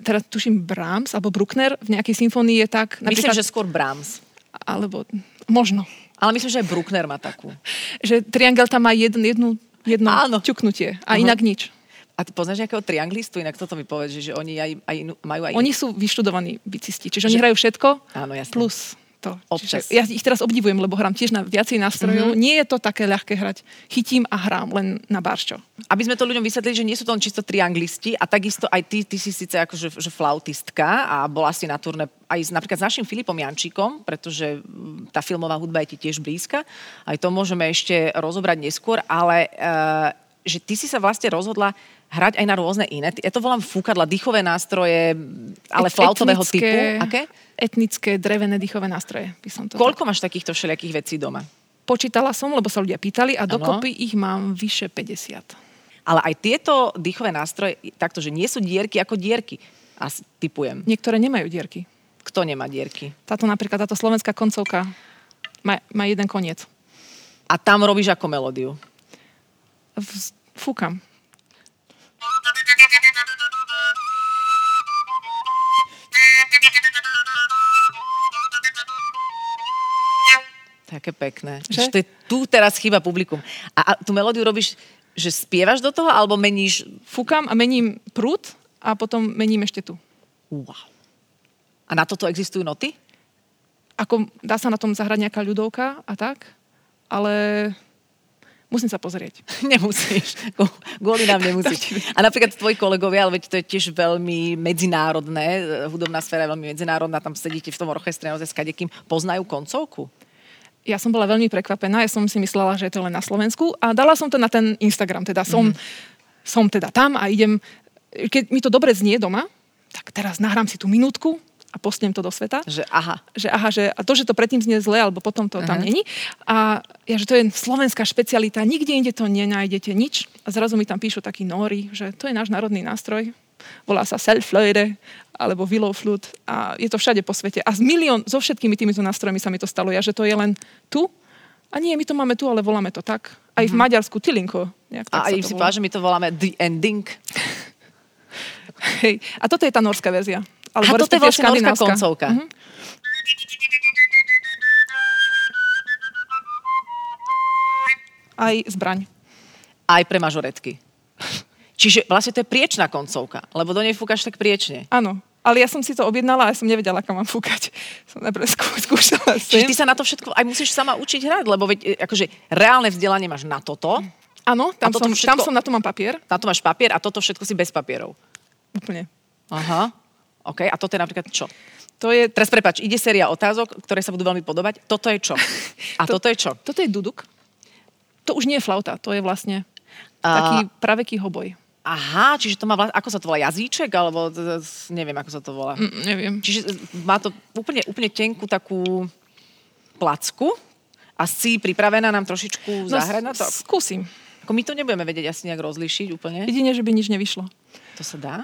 teraz 0.00 0.22
tuším 0.24 0.62
Brahms 0.62 1.12
alebo 1.12 1.28
Bruckner 1.28 1.74
v 1.78 1.92
nejakej 1.92 2.14
symfónii 2.16 2.62
je 2.62 2.68
tak, 2.68 2.88
Myslím, 3.00 3.32
že 3.32 3.42
skôr 3.42 3.64
Brahms. 3.64 4.22
alebo 4.62 5.02
možno, 5.46 5.82
Ale 6.16 6.30
myslím, 6.32 6.50
že 6.50 6.60
aj 6.60 6.68
Bruckner 6.68 7.04
má 7.04 7.18
takú. 7.18 7.50
že 8.00 8.22
triangel 8.22 8.64
tam 8.64 8.82
má 8.82 8.94
jedn, 8.94 9.18
jednu, 9.20 9.48
jedno 9.82 10.08
Áno. 10.08 10.38
ťuknutie 10.38 11.02
a 11.02 11.14
Mhm. 11.14 11.20
inak 11.20 11.40
nič. 11.40 11.60
A 12.12 12.22
ty 12.22 12.30
poznáš 12.30 12.60
nejakého 12.60 12.78
trianglistu? 12.78 13.40
Inak 13.40 13.56
toto 13.56 13.72
mi 13.72 13.82
povedz, 13.82 14.12
že, 14.12 14.30
že 14.30 14.32
oni 14.32 14.54
aj, 14.54 14.70
aj, 14.84 14.96
majú 15.18 15.42
aj... 15.42 15.52
Oni 15.54 15.72
sú 15.72 15.90
vyštudovaní 15.90 16.60
bicisti, 16.62 17.08
čiže 17.08 17.26
oni 17.26 17.34
Že- 17.34 17.42
hrajú 17.42 17.54
všetko 17.56 17.88
Áno, 18.14 18.32
jasné. 18.32 18.52
plus 18.52 18.94
to. 19.22 19.38
Občas. 19.46 19.86
Čiže 19.86 19.94
ja 19.94 20.02
ich 20.02 20.26
teraz 20.26 20.42
obdivujem, 20.42 20.74
lebo 20.74 20.98
hrám 20.98 21.14
tiež 21.14 21.30
na 21.30 21.46
viacej 21.46 21.78
nástrojov. 21.78 22.34
Mhm. 22.34 22.38
Nie 22.38 22.54
je 22.62 22.66
to 22.66 22.82
také 22.82 23.06
ľahké 23.06 23.38
hrať. 23.38 23.62
Chytím 23.86 24.26
a 24.26 24.36
hrám 24.36 24.74
len 24.74 24.98
na 25.06 25.22
barščo. 25.22 25.62
Aby 25.86 26.10
sme 26.10 26.18
to 26.18 26.26
ľuďom 26.26 26.42
vysvetlili, 26.42 26.74
že 26.74 26.88
nie 26.88 26.98
sú 26.98 27.06
to 27.06 27.14
len 27.14 27.22
čisto 27.22 27.46
trianglisti 27.46 28.18
a 28.18 28.26
takisto 28.26 28.66
aj 28.66 28.82
ty, 28.90 29.06
ty 29.06 29.16
si 29.16 29.30
síce 29.30 29.54
akože 29.54 29.94
že 29.94 30.10
flautistka 30.10 31.06
a 31.06 31.16
bola 31.30 31.54
si 31.54 31.70
na 31.70 31.78
turné 31.78 32.10
aj 32.32 32.48
napríklad 32.48 32.80
s 32.80 32.86
našim 32.88 33.04
Filipom 33.04 33.36
Jančíkom, 33.36 34.08
pretože 34.08 34.64
mm, 34.64 35.12
tá 35.12 35.20
filmová 35.20 35.60
hudba 35.60 35.84
je 35.84 35.94
ti 35.94 36.08
tiež 36.08 36.24
blízka. 36.24 36.64
Aj 37.04 37.16
to 37.20 37.28
môžeme 37.28 37.68
ešte 37.68 38.08
rozobrať 38.16 38.56
neskôr, 38.56 39.04
ale 39.04 39.52
uh, 39.60 40.16
že 40.42 40.58
ty 40.58 40.74
si 40.74 40.90
sa 40.90 40.98
vlastne 40.98 41.30
rozhodla 41.30 41.76
hrať 42.12 42.36
aj 42.36 42.46
na 42.46 42.54
rôzne 42.60 42.84
iné. 42.92 43.08
Ja 43.24 43.32
to 43.32 43.40
volám 43.40 43.64
fúkadla, 43.64 44.04
dýchové 44.04 44.44
nástroje, 44.44 45.16
ale 45.72 45.88
Et- 45.88 45.96
flautového 45.96 46.44
etnické- 46.44 46.60
typu. 46.60 47.04
Aké? 47.08 47.20
Etnické, 47.56 48.10
drevené 48.20 48.60
dýchové 48.60 48.84
nástroje 48.84 49.32
by 49.40 49.48
som 49.48 49.64
to... 49.64 49.80
Koľko 49.80 50.04
máš 50.04 50.20
takýchto 50.20 50.52
všelijakých 50.52 50.92
vecí 50.92 51.16
doma? 51.16 51.40
Počítala 51.88 52.36
som, 52.36 52.52
lebo 52.52 52.68
sa 52.68 52.84
ľudia 52.84 53.00
pýtali 53.00 53.34
a 53.34 53.48
dokopy 53.48 53.88
ich 53.88 54.12
mám 54.12 54.52
vyše 54.52 54.92
50. 54.92 55.40
Ale 56.04 56.20
aj 56.20 56.34
tieto 56.42 56.92
dýchové 56.98 57.32
nástroje, 57.32 57.80
takto, 57.96 58.20
že 58.20 58.28
nie 58.28 58.46
sú 58.46 58.60
dierky 58.60 59.00
ako 59.00 59.16
dierky. 59.16 59.56
A 60.02 60.10
typujem. 60.42 60.82
Niektoré 60.82 61.16
nemajú 61.22 61.46
dierky. 61.46 61.86
Kto 62.26 62.42
nemá 62.42 62.66
dierky? 62.66 63.14
Táto 63.26 63.46
napríklad, 63.46 63.82
táto 63.86 63.94
slovenská 63.98 64.34
koncovka 64.34 64.86
má, 65.62 65.78
má 65.94 66.04
jeden 66.10 66.26
koniec. 66.26 66.66
A 67.46 67.54
tam 67.58 67.86
robíš 67.86 68.10
ako 68.10 68.26
melódiu. 68.26 68.70
V, 69.94 70.10
fúkam. 70.54 70.98
Také 80.92 81.08
pekné. 81.16 81.64
Že? 81.64 81.88
Je, 81.88 82.04
tu 82.28 82.44
teraz 82.44 82.76
chýba 82.76 83.00
publikum. 83.00 83.40
A, 83.72 83.80
a 83.80 84.04
tú 84.04 84.12
melódiu 84.12 84.44
robíš, 84.44 84.76
že 85.16 85.32
spievaš 85.32 85.80
do 85.80 85.88
toho, 85.88 86.12
alebo 86.12 86.36
meníš... 86.36 86.84
Fúkam 87.08 87.48
a 87.48 87.56
mením 87.56 87.96
prúd 88.12 88.52
a 88.76 88.92
potom 88.92 89.24
mením 89.24 89.64
ešte 89.64 89.80
tu. 89.80 89.96
Wow. 90.52 90.76
A 91.88 91.96
na 91.96 92.04
toto 92.04 92.28
existujú 92.28 92.60
noty? 92.60 92.92
Ako 93.96 94.28
dá 94.44 94.60
sa 94.60 94.68
na 94.68 94.76
tom 94.76 94.92
zahrať 94.92 95.28
nejaká 95.28 95.40
ľudovka 95.40 96.04
a 96.04 96.12
tak, 96.12 96.44
ale 97.08 97.32
musím 98.72 98.88
sa 98.88 99.00
pozrieť. 99.00 99.44
Nemusíš. 99.72 100.52
Kvôli 101.00 101.28
nám 101.28 101.44
nemusíš. 101.48 102.12
A 102.16 102.24
napríklad 102.24 102.56
tvoji 102.56 102.76
kolegovia, 102.76 103.28
ale 103.28 103.40
veď 103.40 103.48
to 103.48 103.56
je 103.60 103.68
tiež 103.76 103.84
veľmi 103.92 104.56
medzinárodné, 104.56 105.48
eh, 105.60 105.88
hudobná 105.88 106.24
sféra 106.24 106.48
je 106.48 106.52
veľmi 106.56 106.66
medzinárodná, 106.72 107.20
tam 107.20 107.36
sedíte 107.36 107.72
v 107.72 107.80
tom 107.80 107.92
orchestre 107.92 108.32
naozaj 108.32 108.48
s 108.48 108.56
kadekým, 108.56 108.88
poznajú 109.08 109.44
koncovku? 109.44 110.08
Ja 110.82 110.98
som 110.98 111.14
bola 111.14 111.30
veľmi 111.30 111.46
prekvapená, 111.46 112.02
ja 112.02 112.10
som 112.10 112.26
si 112.26 112.42
myslela, 112.42 112.74
že 112.74 112.90
je 112.90 112.94
to 112.98 113.04
len 113.06 113.14
na 113.14 113.22
Slovensku 113.22 113.74
a 113.78 113.94
dala 113.94 114.18
som 114.18 114.26
to 114.26 114.38
na 114.38 114.50
ten 114.50 114.74
Instagram, 114.82 115.22
teda 115.22 115.46
som, 115.46 115.70
mm-hmm. 115.70 116.42
som 116.42 116.66
teda 116.66 116.90
tam 116.90 117.14
a 117.14 117.30
idem, 117.30 117.62
keď 118.10 118.50
mi 118.50 118.58
to 118.58 118.68
dobre 118.68 118.90
znie 118.90 119.16
doma, 119.16 119.46
tak 119.94 120.10
teraz 120.10 120.42
nahrám 120.42 120.66
si 120.66 120.80
tú 120.80 120.90
minútku 120.90 121.38
a 121.72 121.80
postnem 121.80 122.12
to 122.12 122.20
do 122.20 122.28
sveta. 122.28 122.60
Že 122.68 122.84
aha. 122.92 123.24
Že 123.32 123.48
aha, 123.48 123.68
že 123.72 123.84
a 123.88 124.00
to, 124.04 124.12
že 124.12 124.28
to 124.28 124.36
predtým 124.36 124.60
znie 124.60 124.76
zle, 124.84 125.00
alebo 125.00 125.24
potom 125.24 125.48
to 125.48 125.56
uh-huh. 125.56 125.68
tam 125.68 125.80
není. 125.80 126.04
A 126.44 126.84
ja, 127.08 127.16
že 127.16 127.24
to 127.24 127.32
je 127.32 127.48
slovenská 127.48 128.04
špecialita, 128.04 128.60
nikde 128.68 128.92
inde 128.92 129.12
to 129.16 129.24
nenájdete 129.24 129.96
nič. 129.96 130.28
A 130.44 130.52
zrazu 130.52 130.76
mi 130.76 130.84
tam 130.84 131.00
píšu 131.00 131.24
takí 131.24 131.48
nóri, 131.48 131.88
že 131.96 132.12
to 132.12 132.28
je 132.28 132.36
náš 132.36 132.52
národný 132.52 132.84
nástroj, 132.84 133.32
volá 133.86 134.04
sa 134.04 134.20
Selflöre 134.20 134.98
alebo 135.38 135.64
Willow 135.64 135.92
Flute 135.96 136.28
a 136.44 136.76
je 136.76 136.88
to 136.88 137.00
všade 137.00 137.24
po 137.24 137.32
svete. 137.32 137.64
A 137.64 137.70
z 137.72 137.80
milión, 137.80 138.22
so 138.28 138.38
všetkými 138.38 138.76
týmito 138.76 139.00
nástrojmi 139.00 139.40
sa 139.40 139.48
mi 139.48 139.56
to 139.56 139.66
stalo. 139.66 139.88
Ja, 139.88 140.04
že 140.04 140.12
to 140.12 140.28
je 140.28 140.36
len 140.36 140.52
tu 140.92 141.08
a 141.72 141.80
nie, 141.80 141.96
my 141.96 142.04
to 142.04 142.12
máme 142.12 142.36
tu, 142.36 142.44
ale 142.52 142.60
voláme 142.60 142.92
to 142.92 143.00
tak. 143.00 143.32
Aj 143.56 143.64
v 143.64 143.72
mm-hmm. 143.72 143.80
Maďarsku 143.80 144.20
Tilinko. 144.20 144.68
A 145.08 145.32
aj 145.32 145.40
si 145.40 145.56
povedal, 145.56 145.80
že 145.80 145.80
my 145.80 145.88
to 145.88 146.04
voláme 146.04 146.28
The 146.36 146.52
Ending. 146.60 147.08
Hej. 149.00 149.24
A 149.40 149.48
toto 149.48 149.64
je 149.64 149.72
tá 149.72 149.80
norská 149.80 150.12
verzia. 150.12 150.44
Alebo 150.76 150.96
a 150.96 151.00
toto 151.00 151.16
je 151.16 151.22
vlastne 151.24 151.48
norská 151.48 151.72
koncovka. 151.72 152.28
Mm-hmm. 152.28 152.48
Aj 158.36 158.56
zbraň. 158.68 158.98
Aj 159.88 160.02
pre 160.04 160.18
mažoretky. 160.20 160.81
Čiže 161.76 162.06
vlastne 162.06 162.32
to 162.36 162.44
je 162.44 162.48
priečná 162.48 162.86
koncovka, 162.86 163.44
lebo 163.56 163.72
do 163.72 163.82
nej 163.82 163.96
fúkaš 163.96 164.22
tak 164.22 164.38
priečne. 164.38 164.86
Áno, 164.92 165.18
ale 165.42 165.58
ja 165.58 165.68
som 165.68 165.82
si 165.82 165.90
to 165.90 166.06
objednala 166.06 166.46
a 166.46 166.54
som 166.54 166.70
nevedela, 166.70 167.02
kam 167.02 167.18
mám 167.18 167.26
fúkať. 167.26 167.74
Som 168.10 168.22
najprv 168.22 168.46
skúšala 168.78 169.34
Čiže 169.42 169.66
ty 169.66 169.74
sa 169.74 169.82
na 169.82 169.98
to 169.98 170.06
všetko 170.06 170.30
aj 170.30 170.44
musíš 170.46 170.70
sama 170.70 170.94
učiť 170.94 171.20
hrať, 171.26 171.44
lebo 171.50 171.66
veď, 171.66 171.78
e, 171.82 171.90
akože 171.98 172.30
reálne 172.54 172.86
vzdelanie 172.94 173.26
máš 173.26 173.42
na 173.42 173.58
toto. 173.58 173.98
Áno, 174.46 174.70
tam, 174.78 174.94
som, 174.94 175.10
všetko, 175.10 175.26
tam 175.26 175.38
som, 175.42 175.54
na 175.54 175.62
to 175.62 175.74
mám 175.74 175.82
papier. 175.82 176.22
Na 176.30 176.38
to 176.38 176.46
máš 176.46 176.62
papier 176.62 176.94
a 176.94 177.02
toto 177.02 177.18
všetko 177.18 177.42
si 177.42 177.58
bez 177.58 177.74
papierov. 177.74 178.14
Úplne. 178.74 179.10
Aha, 179.50 179.90
OK. 180.46 180.66
A 180.70 180.78
toto 180.78 180.94
je 180.94 181.00
napríklad 181.02 181.26
čo? 181.30 181.50
To 182.02 182.10
je... 182.10 182.26
Teraz 182.30 182.50
prepač, 182.50 182.82
ide 182.82 182.98
séria 182.98 183.30
otázok, 183.30 183.82
ktoré 183.86 184.02
sa 184.02 184.10
budú 184.10 184.26
veľmi 184.26 184.42
podobať. 184.42 184.86
Toto 184.90 185.10
je 185.10 185.18
čo? 185.22 185.34
A 186.00 186.06
to, 186.06 186.18
toto 186.18 186.26
je 186.30 186.36
čo? 186.38 186.50
Toto 186.58 186.82
je 186.82 186.90
duduk. 186.90 187.22
To 188.26 188.38
už 188.38 188.46
nie 188.46 188.58
je 188.58 188.66
flauta, 188.66 188.98
to 188.98 189.10
je 189.10 189.22
vlastne 189.22 189.66
taký 190.22 190.70
praveký 190.78 191.18
hoboj. 191.18 191.58
Aha, 191.82 192.38
čiže 192.38 192.62
to 192.62 192.66
má 192.70 192.78
vlastne, 192.78 192.94
ako 192.94 193.08
sa 193.10 193.18
to 193.18 193.26
volá, 193.26 193.42
jazyček, 193.42 193.90
alebo 193.90 194.30
neviem, 194.94 195.16
ako 195.18 195.30
sa 195.34 195.40
to 195.42 195.50
volá. 195.50 195.74
Mm, 195.74 196.02
neviem. 196.06 196.34
Čiže 196.38 196.70
má 197.02 197.18
to 197.18 197.34
úplne, 197.58 197.82
úplne 197.90 198.06
tenkú 198.06 198.46
takú 198.46 199.10
placku 199.98 200.54
a 201.18 201.26
si 201.26 201.58
pripravená 201.58 202.14
nám 202.14 202.22
trošičku 202.22 202.86
no, 202.86 202.90
zahrať 202.90 203.22
na 203.26 203.34
to? 203.34 203.42
Skúsim. 203.50 204.06
Ako 204.46 204.54
my 204.54 204.62
to 204.62 204.78
nebudeme 204.78 205.02
vedieť 205.02 205.34
asi 205.34 205.50
nejak 205.50 205.62
rozlišiť 205.62 206.08
úplne. 206.14 206.46
Jedine, 206.46 206.70
že 206.70 206.86
by 206.86 206.90
nič 206.94 207.10
nevyšlo. 207.10 207.46
To 207.98 208.02
sa 208.02 208.16
dá? 208.18 208.36